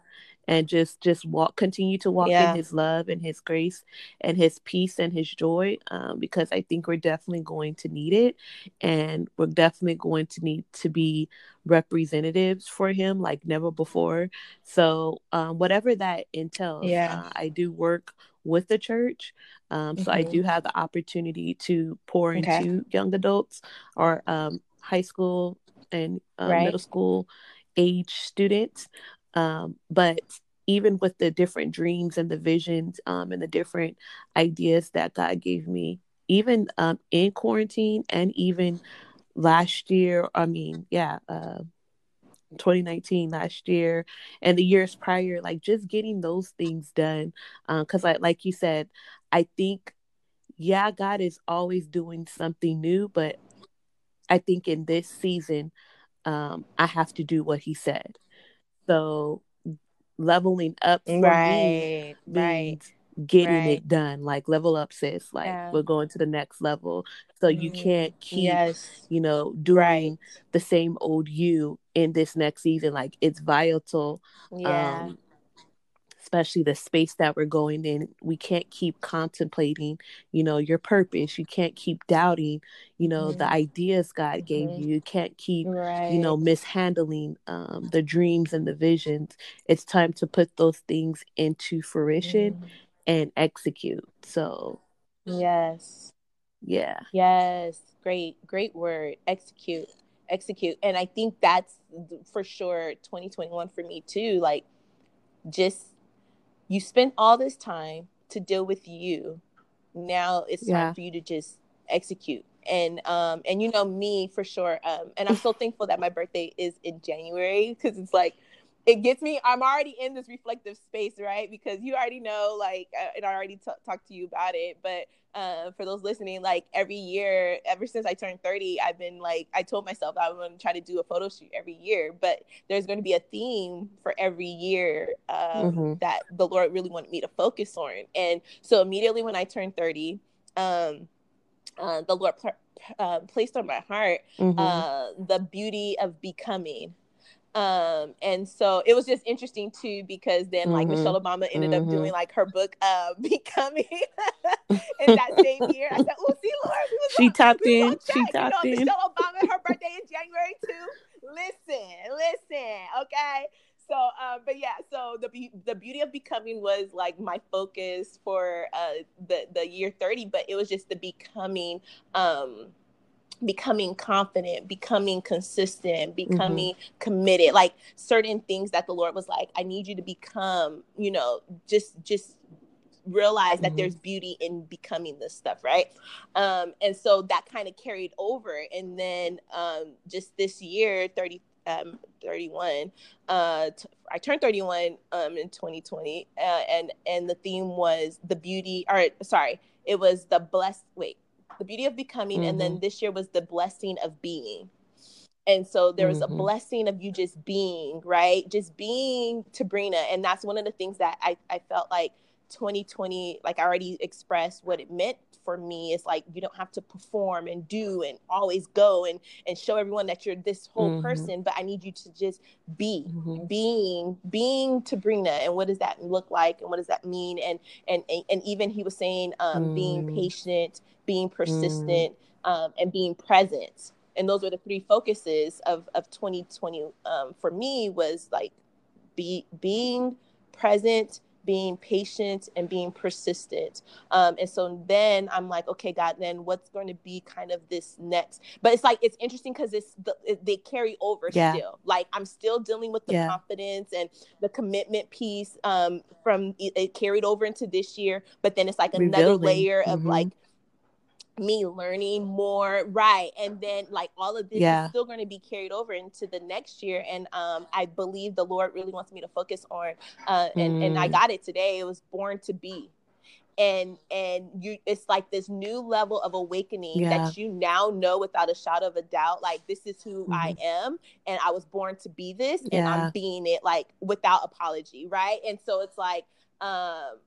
and 0.48 0.68
just 0.68 1.00
just 1.02 1.26
walk 1.26 1.56
continue 1.56 1.98
to 2.00 2.12
walk 2.12 2.28
Yeah. 2.30 2.50
in 2.52 2.56
his 2.56 2.74
love 2.74 3.08
and 3.08 3.22
his 3.22 3.40
grace 3.40 3.84
and 4.22 4.38
his 4.38 4.60
peace 4.60 5.00
and 5.00 5.14
his 5.14 5.30
joy 5.34 5.78
um, 5.90 6.20
because 6.20 6.50
i 6.52 6.62
think 6.62 6.86
we're 6.88 6.98
definitely 6.98 7.42
going 7.44 7.74
to 7.76 7.88
need 7.88 8.14
it 8.14 8.36
and 8.82 9.30
we're 9.38 9.46
definitely 9.46 9.96
going 9.96 10.26
to 10.28 10.42
need 10.44 10.66
to 10.74 10.90
be 10.90 11.30
representatives 11.66 12.68
for 12.68 12.90
him 12.92 13.22
like 13.22 13.46
never 13.46 13.72
before 13.72 14.30
so 14.64 15.22
um, 15.32 15.58
whatever 15.58 15.96
that 15.96 16.26
entails 16.34 16.90
Yeah. 16.90 17.08
uh, 17.08 17.30
i 17.36 17.48
do 17.48 17.72
work 17.72 18.14
with 18.44 18.68
the 18.68 18.78
church 18.78 19.34
um, 19.72 19.98
so 19.98 20.12
i 20.12 20.24
do 20.24 20.44
have 20.44 20.64
the 20.64 20.78
opportunity 20.78 21.54
to 21.56 21.98
pour 22.08 22.34
Okay. 22.36 22.42
into 22.42 22.84
young 22.92 23.14
adults 23.14 23.62
or 23.96 24.22
um, 24.28 24.62
high 24.82 25.02
school 25.02 25.58
and 25.92 26.22
uh, 26.40 26.54
Right. 26.54 26.56
middle 26.56 26.80
school 26.80 27.28
age 27.78 28.12
students 28.14 28.88
um, 29.34 29.76
but 29.90 30.20
even 30.68 30.98
with 31.00 31.18
the 31.18 31.32
different 31.32 31.72
dreams 31.74 32.18
and 32.18 32.30
the 32.30 32.38
visions 32.38 33.00
um, 33.06 33.32
and 33.32 33.42
the 33.42 33.48
different 33.48 33.98
ideas 34.38 34.92
that 34.92 35.14
God 35.14 35.42
gave 35.42 35.68
me, 35.68 36.00
even 36.28 36.68
um, 36.78 37.00
in 37.12 37.32
quarantine 37.32 38.04
and 38.10 38.32
even 38.36 38.80
last 39.36 39.90
year, 39.92 40.28
I 40.34 40.46
mean, 40.46 40.86
yeah, 40.90 41.20
uh, 41.28 41.60
2019 42.58 43.30
last 43.30 43.68
year 43.68 44.06
and 44.42 44.58
the 44.58 44.64
years 44.64 44.96
prior, 44.96 45.42
like 45.42 45.62
just 45.62 45.88
getting 45.88 46.22
those 46.22 46.50
things 46.50 46.92
done. 46.92 47.34
Because, 47.68 48.04
like, 48.04 48.22
like 48.22 48.46
you 48.46 48.52
said, 48.52 48.90
I 49.32 49.48
think, 49.58 49.94
yeah, 50.58 50.92
God 50.92 51.22
is 51.22 51.40
always 51.48 51.88
doing 51.88 52.28
something 52.28 52.80
new, 52.80 53.10
but 53.10 53.38
I 54.30 54.38
think 54.38 54.68
in 54.68 54.86
this 54.86 55.08
season, 55.08 55.72
um, 56.26 56.66
I 56.78 56.86
have 56.86 57.14
to 57.16 57.24
do 57.24 57.44
what 57.44 57.60
He 57.60 57.74
said. 57.74 58.18
So 58.88 59.42
leveling 60.18 60.76
up 60.82 61.02
for 61.06 61.14
me 61.22 62.16
Right. 62.28 62.80
Getting 63.28 63.56
Right. 63.66 63.78
it 63.78 63.88
done. 63.88 64.24
Like 64.24 64.48
level 64.48 64.76
up, 64.76 64.92
sis. 64.94 65.34
Like 65.34 65.46
Yeah. 65.48 65.72
we're 65.72 65.84
going 65.84 66.10
to 66.10 66.18
the 66.18 66.26
next 66.26 66.62
level. 66.62 67.06
So 67.40 67.48
you 67.48 67.72
Mhm. 67.72 67.76
can't 67.84 68.20
keep, 68.20 68.44
Yes. 68.44 69.06
you 69.10 69.22
know, 69.22 69.54
doing 69.54 69.78
Right. 69.78 70.18
the 70.52 70.60
same 70.60 70.98
old 71.02 71.30
you 71.30 71.78
in 71.94 72.14
this 72.14 72.36
next 72.36 72.62
season. 72.64 72.94
Like 72.94 73.16
it's 73.22 73.40
vital. 73.40 74.22
Yeah. 74.52 75.04
Um, 75.06 75.18
especially 76.22 76.64
the 76.64 76.74
space 76.74 77.16
that 77.16 77.36
we're 77.36 77.44
going 77.46 77.84
in 77.86 78.08
we 78.22 78.38
can't 78.38 78.70
keep 78.72 79.02
contemplating 79.02 80.00
you 80.32 80.42
know 80.42 80.58
your 80.58 80.78
purpose 80.78 81.38
you 81.38 81.46
can't 81.46 81.76
keep 81.76 82.06
doubting 82.08 82.62
you 82.98 83.10
know 83.10 83.34
the 83.34 83.44
Mhm. 83.44 83.52
ideas 83.52 84.14
god 84.14 84.46
gave 84.46 84.70
Mhm. 84.70 84.80
you 84.80 84.88
you 84.96 85.02
can't 85.02 85.38
keep 85.38 85.68
right. 85.68 86.12
you 86.14 86.20
know 86.20 86.38
mishandling 86.38 87.36
um, 87.48 87.90
the 87.92 88.02
dreams 88.02 88.54
and 88.54 88.66
the 88.66 88.74
visions 88.74 89.36
it's 89.66 89.84
time 89.84 90.14
to 90.14 90.26
put 90.26 90.56
those 90.56 90.78
things 90.88 91.26
into 91.36 91.82
fruition 91.82 92.54
Mhm. 92.54 92.70
And 93.08 93.32
execute 93.36 94.08
so 94.24 94.80
Yes. 95.26 96.12
yeah 96.62 97.00
Yes. 97.14 97.80
Great. 98.02 98.36
Great 98.48 98.76
word. 98.76 99.16
Execute. 99.28 99.88
Execute. 100.30 100.78
And 100.84 100.98
I 100.98 101.06
think 101.06 101.36
that's 101.42 101.76
for 102.32 102.44
sure 102.44 102.94
2021 103.04 103.70
for 103.70 103.84
me 103.84 104.04
too. 104.06 104.40
Like 104.42 104.66
just 105.50 105.88
you 106.68 106.80
spent 106.80 107.14
all 107.18 107.38
this 107.38 107.56
time 107.56 108.08
to 108.30 108.40
deal 108.40 108.66
with 108.66 108.88
you. 108.88 109.40
Now 109.94 110.44
it's 110.50 110.68
Yeah. 110.68 110.86
time 110.86 110.96
for 110.96 111.02
you 111.02 111.12
to 111.12 111.22
just 111.22 111.60
execute. 111.88 112.44
And 112.70 113.00
um 113.06 113.42
and 113.46 113.62
you 113.62 113.70
know 113.70 113.86
me 113.86 114.28
for 114.28 114.44
sure. 114.44 114.80
Um 114.84 115.12
and 115.16 115.30
I'm 115.30 115.36
so 115.36 115.54
thankful 115.54 115.88
that 115.88 116.00
my 116.00 116.10
birthday 116.10 116.52
is 116.58 116.74
in 116.84 117.00
January 117.06 117.78
because 117.80 117.98
it's 118.00 118.14
like 118.14 118.34
it 118.86 118.96
gets 119.02 119.22
me 119.22 119.40
i'm 119.44 119.62
already 119.62 119.96
in 120.00 120.14
this 120.14 120.28
reflective 120.28 120.78
space 120.78 121.14
right 121.20 121.50
because 121.50 121.80
you 121.82 121.94
already 121.96 122.20
know 122.20 122.56
like 122.60 122.88
uh, 123.00 123.08
and 123.16 123.26
i 123.26 123.34
already 123.34 123.56
t- 123.58 123.72
talked 123.86 124.08
to 124.08 124.14
you 124.14 124.26
about 124.26 124.56
it 124.56 124.78
but 124.84 125.06
uh, 125.36 125.72
for 125.72 125.84
those 125.84 126.04
listening 126.04 126.44
like 126.44 126.66
every 126.76 126.96
year 126.96 127.58
ever 127.66 127.88
since 127.88 128.06
i 128.06 128.14
turned 128.14 128.42
30 128.44 128.80
i've 128.82 129.00
been 129.00 129.20
like 129.20 129.48
i 129.54 129.64
told 129.64 129.84
myself 129.86 130.16
i 130.18 130.30
was 130.30 130.38
going 130.38 130.52
to 130.52 130.58
try 130.60 130.72
to 130.74 130.82
do 130.82 131.00
a 131.00 131.04
photo 131.04 131.28
shoot 131.28 131.50
every 131.56 131.74
year 131.74 132.14
but 132.20 132.44
there's 132.70 132.86
going 132.86 133.00
to 133.00 133.04
be 133.04 133.14
a 133.14 133.20
theme 133.20 133.90
for 134.04 134.14
every 134.18 134.46
year 134.46 135.16
um, 135.30 135.38
Mhm. 135.74 136.00
that 136.02 136.20
the 136.32 136.48
lord 136.48 136.72
really 136.72 136.90
wanted 136.90 137.10
me 137.10 137.20
to 137.22 137.28
focus 137.30 137.76
on 137.78 137.92
and 138.16 138.42
so 138.62 138.82
immediately 138.82 139.24
when 139.24 139.36
i 139.36 139.44
turned 139.44 139.76
30 139.76 140.20
um, 140.56 141.08
uh, 141.80 142.02
the 142.08 142.16
lord 142.16 142.38
pl- 142.38 142.52
uh, 143.00 143.20
placed 143.22 143.58
on 143.58 143.66
my 143.66 143.80
heart 143.88 144.20
Mhm. 144.38 144.60
uh, 144.60 145.14
the 145.26 145.40
beauty 145.40 145.96
of 146.00 146.22
becoming 146.22 146.94
um 147.56 148.14
and 148.22 148.48
so 148.48 148.82
it 148.86 148.94
was 148.94 149.06
just 149.06 149.24
interesting 149.26 149.72
too 149.72 150.04
because 150.08 150.50
then 150.50 150.72
like 150.72 150.88
Mhm. 150.88 150.90
michelle 150.90 151.20
obama 151.20 151.48
ended 151.52 151.74
up 151.74 151.88
Mhm. 151.88 151.90
doing 151.90 152.12
like 152.12 152.32
her 152.34 152.46
book 152.46 152.76
uh 152.82 153.10
becoming 153.22 153.86
in 155.00 155.14
that 155.16 155.32
same 155.42 155.68
year 155.68 155.90
i 155.94 155.98
said 156.00 156.16
oh 156.20 156.34
see 156.42 156.52
laura 156.52 156.84
we 156.90 156.98
was 156.98 157.12
she 157.16 157.30
on, 157.30 157.32
tapped 157.32 157.66
we 157.66 157.68
in 157.68 157.98
she 158.04 158.26
track. 158.26 158.34
you 158.38 158.50
know 158.50 158.58
in 158.64 158.70
michelle 158.70 159.00
obama 159.06 159.40
her 159.50 159.60
birthday 159.64 159.92
in 159.96 160.06
january 160.10 160.56
too 160.66 160.86
listen 161.24 161.88
listen 162.18 162.78
okay 163.02 163.48
so 163.88 163.96
um 163.96 164.40
but 164.46 164.58
yeah 164.58 164.76
so 164.90 165.18
the 165.22 165.30
be- 165.30 165.52
the 165.66 165.76
beauty 165.76 166.02
of 166.02 166.12
becoming 166.12 166.62
was 166.62 166.94
like 166.94 167.20
my 167.20 167.40
focus 167.52 168.20
for 168.24 168.68
uh 168.74 169.04
the 169.28 169.46
the 169.54 169.68
year 169.68 169.92
30 170.00 170.26
but 170.26 170.44
it 170.48 170.56
was 170.56 170.70
just 170.70 170.90
the 170.90 170.96
becoming 170.96 171.80
um 172.16 172.68
becoming 173.46 173.96
confident 173.96 174.68
becoming 174.68 175.22
consistent 175.22 176.16
becoming 176.16 176.74
committed 177.00 177.54
like 177.54 177.74
certain 177.96 178.40
things 178.42 178.72
that 178.72 178.86
the 178.88 178.94
lord 178.94 179.14
was 179.16 179.28
like 179.28 179.50
i 179.58 179.64
need 179.64 179.88
you 179.88 179.96
to 179.96 180.02
become 180.02 180.84
you 180.98 181.12
know 181.12 181.42
just 181.68 182.02
just 182.04 182.38
realize 183.06 183.60
that 183.60 183.74
Mhm. 183.74 183.78
there's 183.78 183.96
beauty 183.96 184.38
in 184.40 184.64
becoming 184.66 185.20
this 185.20 185.34
stuff 185.34 185.64
right 185.64 185.88
um 186.36 186.74
and 186.82 186.96
so 186.96 187.22
that 187.24 187.46
kind 187.52 187.68
of 187.68 187.76
carried 187.76 188.14
over 188.18 188.64
and 188.74 188.98
then 188.98 189.40
um 189.54 189.94
just 190.08 190.36
this 190.38 190.62
year 190.62 191.08
30 191.10 191.42
um 191.68 192.00
31 192.22 192.92
uh 193.28 193.70
t- 193.76 193.88
i 194.12 194.18
turned 194.18 194.42
31 194.42 194.98
um 195.12 195.38
in 195.38 195.50
2020 195.50 196.28
uh, 196.38 196.42
and 196.42 196.94
and 197.06 197.30
the 197.30 197.36
theme 197.36 197.70
was 197.70 198.20
the 198.28 198.36
beauty 198.36 198.86
or 198.90 199.06
sorry 199.22 199.60
it 199.86 200.00
was 200.00 200.26
the 200.26 200.40
blessed 200.40 200.86
wait 200.96 201.18
the 201.60 201.66
beauty 201.66 201.86
of 201.86 201.96
becoming 201.96 202.44
and 202.44 202.60
then 202.60 202.80
this 202.82 203.02
year 203.02 203.12
was 203.12 203.30
the 203.30 203.42
blessing 203.42 203.98
of 204.04 204.22
being 204.22 204.70
and 205.46 205.68
so 205.68 205.92
there 205.92 206.08
was 206.08 206.20
Mhm. 206.20 206.24
a 206.24 206.28
blessing 206.28 206.88
of 206.88 207.02
you 207.02 207.12
just 207.12 207.44
being 207.46 208.02
right 208.06 208.50
just 208.50 208.76
being 208.78 209.44
Tabrina 209.54 209.98
and 210.12 210.24
that's 210.24 210.46
one 210.46 210.58
of 210.58 210.66
the 210.66 210.72
things 210.72 210.98
that 211.00 211.18
I, 211.22 211.38
I 211.50 211.60
felt 211.70 211.90
like 211.92 212.12
2020 212.50 213.40
like 213.44 213.60
i 213.60 213.64
already 213.64 213.98
expressed 214.00 214.64
what 214.64 214.80
it 214.80 214.92
meant 214.92 215.18
for 215.44 215.58
me 215.58 215.92
it's 215.94 216.06
like 216.06 216.24
you 216.34 216.40
don't 216.40 216.56
have 216.56 216.72
to 216.72 216.82
perform 216.82 217.48
and 217.48 217.68
do 217.68 218.04
and 218.04 218.20
always 218.30 218.68
go 218.68 219.06
and 219.06 219.20
and 219.48 219.58
show 219.58 219.76
everyone 219.76 220.06
that 220.06 220.26
you're 220.26 220.36
this 220.36 220.68
whole 220.68 220.92
Mhm. 220.92 221.02
person 221.02 221.42
but 221.42 221.54
i 221.58 221.64
need 221.64 221.84
you 221.84 221.92
to 221.92 222.14
just 222.14 222.42
be 222.78 223.08
Mhm. 223.10 223.48
being 223.48 224.18
being 224.30 224.82
tabrina 224.84 225.32
and 225.44 225.56
what 225.56 225.68
does 225.68 225.80
that 225.80 226.02
look 226.04 226.30
like 226.30 226.62
and 226.62 226.70
what 226.70 226.78
does 226.78 226.88
that 226.88 227.04
mean 227.04 227.40
and 227.40 227.60
and 227.88 228.04
and, 228.10 228.24
and 228.30 228.44
even 228.44 228.70
he 228.70 228.84
was 228.84 228.96
saying 228.96 229.34
um 229.40 229.70
being 229.70 230.04
Mm. 230.04 230.14
patient 230.14 230.82
being 231.06 231.30
persistent 231.30 232.14
um 232.46 232.74
and 232.80 232.92
being 232.92 233.16
present 233.16 233.92
and 234.16 234.28
those 234.30 234.44
were 234.44 234.50
the 234.50 234.58
three 234.58 234.80
focuses 234.88 235.60
of 235.66 235.88
of 235.96 236.10
2020 236.10 236.86
um 237.06 237.34
for 237.40 237.52
me 237.52 237.90
was 237.90 238.30
like 238.32 238.52
be 239.16 239.46
being 239.62 240.16
present 240.52 241.20
being 241.46 241.76
patient 241.76 242.48
and 242.56 242.70
being 242.70 242.90
persistent 242.90 243.82
um 244.12 244.36
and 244.40 244.50
so 244.50 244.82
then 244.88 245.28
i'm 245.30 245.50
like 245.50 245.68
okay 245.68 245.92
god 245.92 246.16
then 246.18 246.46
what's 246.46 246.70
going 246.70 246.88
to 246.88 246.94
be 247.04 247.22
kind 247.26 247.52
of 247.52 247.60
this 247.70 247.98
next 248.00 248.42
but 248.62 248.72
it's 248.72 248.84
like 248.84 248.98
it's 249.02 249.18
interesting 249.20 249.52
because 249.52 249.74
it's 249.74 249.94
the, 250.06 250.16
it, 250.26 250.46
they 250.46 250.56
carry 250.56 250.96
over 251.02 251.30
Yeah. 251.34 251.52
still 251.52 251.80
like 251.84 252.08
i'm 252.14 252.26
still 252.26 252.60
dealing 252.60 252.94
with 252.94 253.06
the 253.08 253.14
Yeah. 253.14 253.28
confidence 253.28 253.92
and 253.92 254.10
the 254.42 254.48
commitment 254.48 255.10
piece 255.10 255.58
um 255.66 256.00
from 256.24 256.56
it, 256.60 256.72
it 256.78 256.94
carried 256.94 257.26
over 257.26 257.44
into 257.44 257.68
this 257.68 257.98
year 257.98 258.24
but 258.42 258.56
then 258.56 258.70
it's 258.70 258.80
like 258.80 258.94
another 258.94 259.36
Rebuilding. 259.36 259.46
layer 259.46 259.84
of 259.84 260.04
Mhm. 260.04 260.06
like 260.06 260.28
me 261.40 261.66
learning 261.66 262.24
more 262.26 262.84
right 262.90 263.32
and 263.40 263.60
then 263.60 263.86
like 263.90 264.10
all 264.18 264.38
of 264.38 264.50
this 264.50 264.62
Yeah. 264.62 264.84
is 264.86 264.90
still 264.90 265.06
going 265.06 265.20
to 265.20 265.26
be 265.26 265.40
carried 265.40 265.72
over 265.72 265.94
into 265.94 266.28
the 266.28 266.40
next 266.40 266.84
year 266.84 267.04
and 267.10 267.28
um 267.34 267.66
i 267.74 267.86
believe 267.86 268.36
the 268.36 268.44
lord 268.46 268.72
really 268.76 268.92
wants 268.92 269.12
me 269.12 269.20
to 269.22 269.28
focus 269.28 269.66
on 269.72 269.94
uh 270.28 270.50
and 270.56 270.84
and 270.84 271.00
i 271.00 271.08
Mm. 271.08 271.12
got 271.12 271.32
it 271.32 271.44
today 271.44 271.80
it 271.80 271.86
was 271.86 272.02
born 272.12 272.38
to 272.40 272.54
be 272.54 272.90
and 273.58 273.98
and 274.12 274.50
you 274.60 274.78
it's 274.86 275.06
like 275.10 275.30
this 275.32 275.50
new 275.50 275.80
level 275.80 276.22
of 276.22 276.34
awakening 276.34 277.02
Yeah. 277.02 277.10
that 277.26 277.38
you 277.38 277.50
now 277.50 277.92
know 277.94 278.18
without 278.20 278.50
a 278.52 278.56
shadow 278.56 278.88
of 278.88 278.96
a 278.96 279.02
doubt 279.04 279.42
like 279.42 279.66
this 279.68 279.86
is 279.86 280.02
who 280.04 280.28
i 280.32 280.56
am 280.64 280.98
and 281.28 281.40
i 281.46 281.52
was 281.52 281.66
born 281.66 281.96
to 282.04 282.10
be 282.10 282.34
this 282.34 282.62
and 282.62 282.72
Mm-hmm. 282.86 282.88
I'm 283.06 283.12
being 283.12 283.46
it 283.48 283.64
like 283.64 283.88
without 284.02 284.42
apology 284.44 285.08
right 285.08 285.40
and 285.48 285.60
so 285.66 285.82
it's 285.82 285.98
like 285.98 286.26
um 286.62 287.18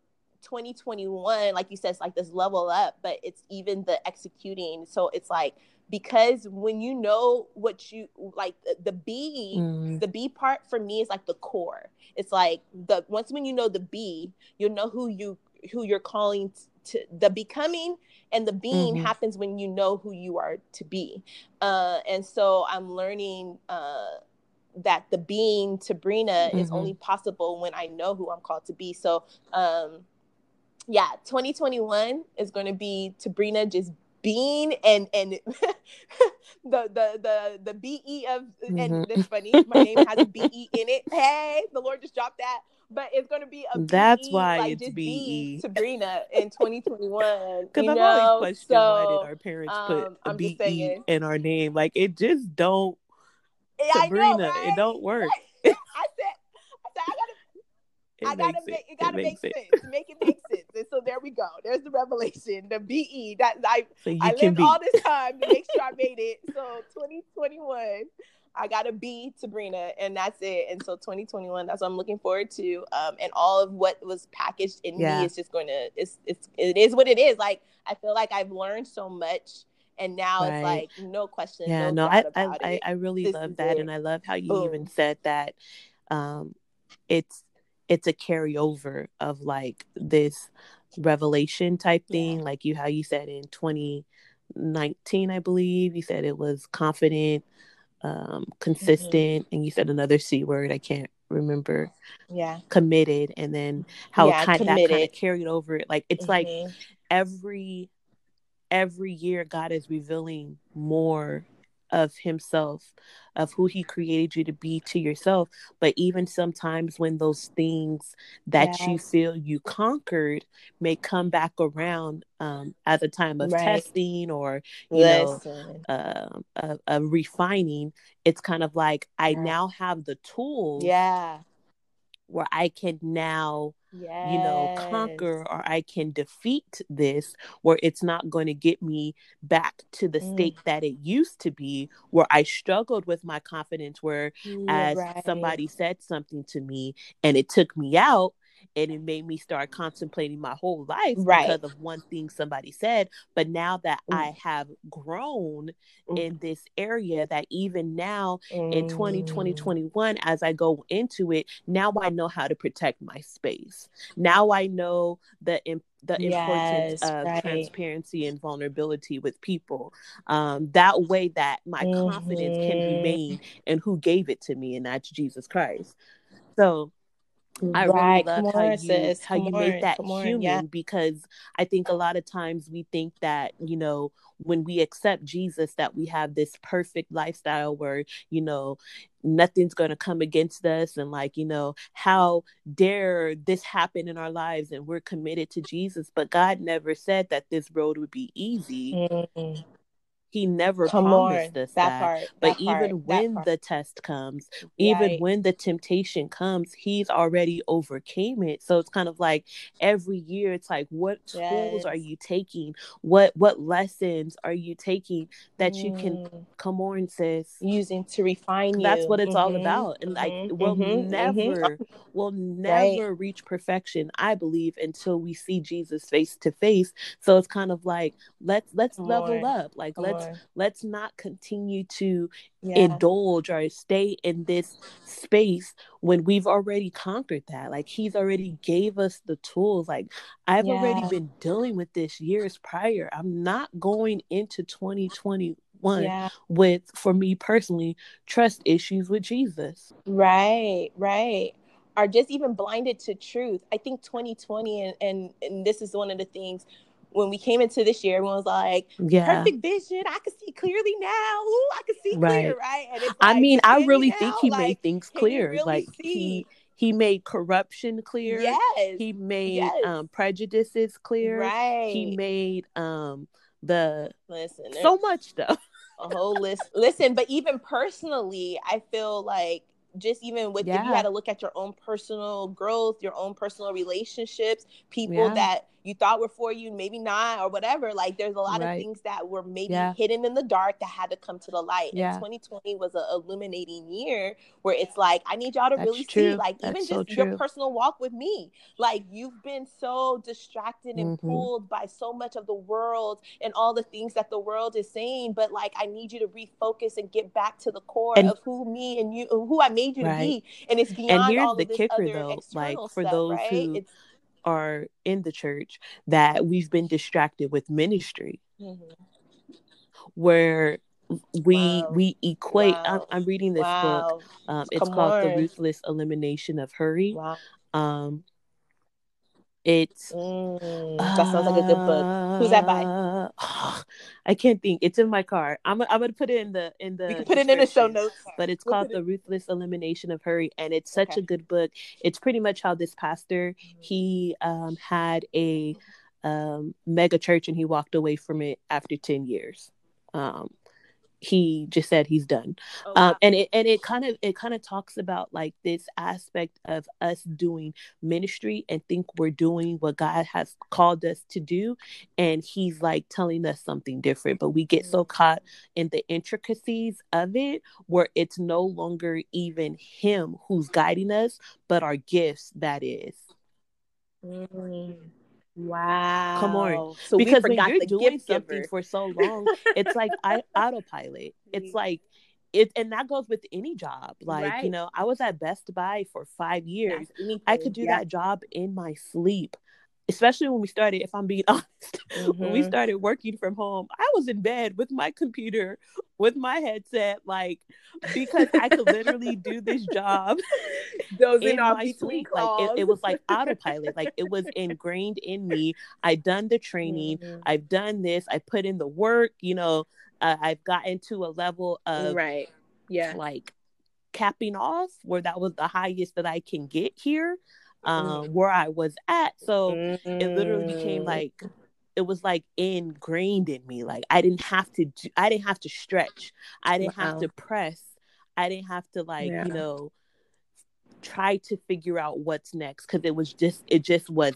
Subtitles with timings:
[0.42, 5.08] 2021 like you said it's like this level up but it's even the executing so
[5.12, 5.54] it's like
[5.90, 10.00] because when you know what you like the, b Mm.
[10.00, 13.52] the b part for me is like the core it's like the once when you
[13.52, 15.38] know the b you'll know who you
[15.72, 16.52] who you're calling
[16.84, 17.96] to the becoming
[18.32, 19.02] and the being Mhm.
[19.02, 21.22] happens when you know who you are to be
[21.60, 24.06] uh and so i'm learning uh
[24.84, 26.74] that the being Sabrina is Mhm.
[26.74, 28.92] only possible when I know who I'm called to be.
[28.92, 30.04] So, um,
[30.88, 35.32] yeah, 2021 is going to be Tabrina just being and and
[36.64, 38.78] the the the the be of Mhm.
[38.78, 40.40] and it's funny my name has a be
[40.72, 41.02] in it.
[41.10, 42.60] Hey, the Lord just dropped that.
[42.90, 45.58] But it's gonna be a That's BE, why like it's BE.
[45.60, 47.66] Sabrina in 2021.
[47.66, 51.22] Because I've know, always questioned why did our parents um, put a I'm BE in
[51.22, 51.74] our name?
[51.74, 52.96] Like it just don't
[53.80, 54.66] yeah, I know, right?
[54.68, 55.28] It don't work.
[55.28, 55.30] I
[55.66, 56.04] said, I
[56.94, 57.32] said, I gotta
[58.18, 59.70] It I gotta makes make it it gotta makes make it.
[59.70, 59.84] sense.
[59.90, 60.40] Make it make sense.
[60.40, 60.45] And so
[61.06, 61.46] there we go.
[61.64, 64.62] There's the revelation, the BE that I So I lived be.
[64.62, 66.40] all this time to make sure I made it.
[66.54, 68.02] So 2021,
[68.58, 70.66] I got to be Sabrina, and that's it.
[70.70, 72.84] And so 2021, that's what I'm looking forward to.
[72.92, 75.20] Um, and all of what was packaged in Yeah.
[75.20, 77.38] me is just going to it's it's it is what it is.
[77.38, 79.64] Like I feel like I've learned so much,
[79.98, 82.80] and now it's like no question, Yeah, no no, I, I, I.
[82.84, 83.80] I really This love that, it.
[83.80, 85.54] and I love how you even said that.
[86.10, 86.54] Um,
[87.08, 87.42] it's
[87.88, 90.50] it's a carryover of like this
[90.98, 92.12] revelation type Yeah.
[92.12, 97.44] thing, like you how you said in 2019, I believe you said it was confident,
[98.02, 100.72] um, consistent, and you said another c word.
[100.72, 101.90] I can't remember
[102.28, 105.76] Yeah, committed, and then how Yeah, kind that kind of carried over.
[105.76, 105.86] It.
[105.88, 106.72] Like it's like Mhm.
[107.10, 107.90] every
[108.70, 111.44] every year god is revealing more
[111.90, 112.92] of himself
[113.36, 115.48] of who he created you to be to yourself
[115.80, 118.14] but even sometimes when those things
[118.46, 120.44] that you feel you conquered
[120.80, 123.62] may come back around um, at the time of Right.
[123.64, 125.84] testing or you know Listen.
[125.88, 127.92] um a, a refining
[128.24, 129.42] it's kind of like i Yeah.
[129.42, 131.38] now have the tools Yeah.
[132.26, 134.22] where i can now Yes.
[134.22, 139.14] you know, conquer or I can defeat this, where it's not going to get me
[139.42, 140.30] back to the Mm.
[140.30, 144.98] state that it used to be, where I struggled with my confidence, where You're as
[144.98, 145.24] right.
[145.24, 148.34] somebody said something to me and it took me out
[148.76, 151.46] and it made me start contemplating my whole life Right.
[151.48, 153.08] because of one thing somebody said.
[153.34, 154.16] But now that Mm.
[154.16, 155.70] I have grown
[156.08, 156.18] Mm.
[156.18, 159.56] in this area, that even now in 2020, Mm.
[159.56, 163.88] 21, as I go into it, now I know how to protect my space.
[164.16, 167.42] Now I know the im- the importance Yes, of right.
[167.42, 169.92] transparency and vulnerability with people.
[170.28, 172.84] Um, that way that my confidence can Mhm.
[172.84, 175.96] remain in who gave it to me, and that's Jesus Christ.
[176.56, 176.92] So
[177.74, 178.26] I really Right.
[178.26, 179.24] love Come how on, you sis.
[179.24, 179.60] how Come you on.
[179.60, 180.26] make that Come on.
[180.26, 180.62] human Yeah.
[180.70, 181.22] because
[181.58, 185.74] I think a lot of times we think that, you know, when we accept Jesus
[185.74, 188.76] that we have this perfect lifestyle where, you know,
[189.22, 194.18] nothing's going to come against us and like, you know, how dare this happen in
[194.18, 198.10] our lives and we're committed to Jesus, but God never said that this road would
[198.10, 199.00] be easy.
[199.36, 199.64] Mm.
[200.36, 201.56] He never Come promised on.
[201.56, 201.98] us That that.
[201.98, 202.28] part.
[202.40, 205.18] But That even That when the test comes, even Right.
[205.18, 208.62] when the temptation comes, he's already overcame it.
[208.62, 209.46] So it's kind of like
[209.80, 212.74] every year it's like what tools are you taking?
[213.02, 216.46] What what lessons are you taking that you can Mm.
[216.58, 217.56] come on, sis?
[217.60, 219.56] Using to refine That's what it's all Mhm.
[219.56, 219.98] about.
[220.02, 220.50] And like Mhm.
[220.50, 221.08] we'll Mhm.
[221.10, 221.10] Mhm.
[221.10, 221.80] never
[222.12, 222.30] we'll
[222.66, 223.02] Right.
[223.02, 226.92] never reach perfection, I believe, until we see Jesus face to face.
[227.20, 229.72] So it's kind of like let's let's Come level up.
[229.76, 232.28] Like Come let's let's not continue to
[232.62, 232.84] Yeah.
[232.84, 238.98] indulge or stay in this space when we've already conquered that like he's already gave
[238.98, 240.12] us the tools like
[240.46, 245.56] i've already been dealing with this years prior i'm not going into 2021
[246.02, 246.28] Yeah.
[246.48, 251.52] with for me personally trust issues with jesus Right, right.
[251.96, 253.62] Are just even blinded to truth.
[253.72, 256.66] I think 2020 and, and and this is one of the things
[257.10, 260.02] when we came into this year, everyone was like, yeah perfect vision.
[260.06, 261.08] I can see clearly now.
[261.08, 262.30] Ooh, I can see Right.
[262.42, 262.86] clear, right?
[262.92, 264.16] And it's i mean i really now?
[264.18, 266.12] think he made things clear really like see?
[266.12, 268.96] he he made corruption clear Yes.
[268.98, 269.84] he made Yes.
[269.84, 271.90] um prejudices clear Right.
[271.92, 273.28] he made um
[273.62, 275.58] the listen, so much stuff.
[275.98, 276.70] a whole list.
[276.74, 279.64] Listen, but even personally, I feel like
[279.98, 280.80] just even with yeah.
[280.80, 285.28] if you had to look at your own personal growth, your own personal relationships, people
[285.28, 285.34] yeah.
[285.34, 287.92] that you thought were for you, maybe not, or whatever.
[287.94, 288.74] Like there's a lot right.
[288.74, 289.94] of things that were maybe yeah.
[289.94, 291.90] hidden in the dark that had to come to the light.
[291.92, 292.14] Yeah.
[292.14, 296.04] And 2020 was an illuminating year where it's like, I need y'all to That's really
[296.04, 296.32] true.
[296.32, 297.28] see, like, That's even so just true.
[297.28, 298.50] your personal walk with me.
[298.78, 301.28] Like you've been so distracted and mm-hmm.
[301.28, 304.90] pulled by so much of the world and all the things that the world is
[304.90, 305.34] saying.
[305.34, 308.40] But like, I need you to refocus and get back to the core and, of
[308.44, 310.18] who me and you, who I made you right.
[310.18, 310.44] to be.
[310.68, 313.50] And it's beyond and here's all the kicker, though, like for stuff, those right?
[313.50, 313.92] who it's,
[314.46, 318.82] are in the church that we've been distracted with ministry mm-hmm.
[320.14, 320.78] where
[321.44, 321.90] we wow.
[321.90, 322.84] we equate wow.
[322.86, 324.08] I'm, I'm, reading this wow.
[324.08, 325.22] book um, it's Come called on.
[325.24, 327.16] the ruthless elimination of hurry
[327.74, 328.24] um
[329.66, 332.38] it's mm, that sounds like a good book.
[332.40, 332.84] Who's that by?
[332.84, 333.28] Uh,
[334.26, 334.78] I can't think.
[334.80, 335.58] It's in my car.
[335.64, 337.08] I'm I'm gonna put it in the in the.
[337.08, 338.14] You can put it in the show notes.
[338.38, 341.20] But it's we'll called The Ruthless Elimination of Hurry, and it's such okay.
[341.20, 341.72] a good book.
[342.00, 343.78] It's pretty much how this pastor mm-hmm.
[343.80, 345.74] he um, had a
[346.22, 349.72] um, mega church and he walked away from it after ten years.
[350.14, 350.50] Um,
[351.20, 353.08] he just said he's done oh, um, wow.
[353.10, 356.60] um, and it and it kind of it kind of talks about like this aspect
[356.66, 361.76] of us doing ministry and think we're doing what god has called us to do
[362.18, 364.90] and he's like telling us something different but we get mm-hmm.
[364.90, 365.42] so caught
[365.74, 371.82] in the intricacies of it where it's no longer even him who's guiding us but
[371.82, 373.14] our gifts that is
[374.24, 374.92] mm-hmm.
[375.56, 376.36] Wow.
[376.40, 376.94] Come on.
[377.06, 378.68] So because when you're doing something giver.
[378.68, 381.34] for so long, it's like I autopilot.
[381.52, 382.02] It's like
[382.52, 384.16] it and that goes with any job.
[384.20, 384.64] Like, right.
[384.64, 387.08] you know, I was at Best Buy for five years.
[387.46, 387.98] I could do yeah.
[387.98, 389.56] that job in my sleep
[390.08, 391.66] especially when we started, if I'm being honest,
[392.10, 392.30] mm-hmm.
[392.38, 392.68] when we mm-hmm.
[392.68, 395.78] started working from home, I was in bed with my computer,
[396.18, 397.60] with my headset, like
[398.14, 400.38] because I could literally do this job
[401.18, 402.28] Those in my sleep.
[402.32, 405.74] Like it, it, was like autopilot, like it was ingrained in me.
[406.02, 407.40] I've done the training, mm-hmm.
[407.44, 409.86] I've done this, I put in the work, you know,
[410.20, 412.48] uh, I've gotten to a level of right,
[412.88, 413.52] yeah, like
[414.12, 417.36] capping off where that was the highest that I can get here
[417.86, 418.28] um, mm.
[418.30, 419.32] where I was at.
[419.38, 419.98] So mm.
[420.04, 421.06] it literally became mm.
[421.06, 421.32] like
[421.94, 423.84] it was like ingrained in me.
[423.84, 426.32] Like I didn't have to do, I didn't have to stretch.
[426.62, 427.04] I didn't wow.
[427.04, 427.80] have to press.
[428.36, 429.46] I didn't have to like, yeah.
[429.46, 429.92] you know,
[431.00, 434.34] try to figure out what's next because it was just it just was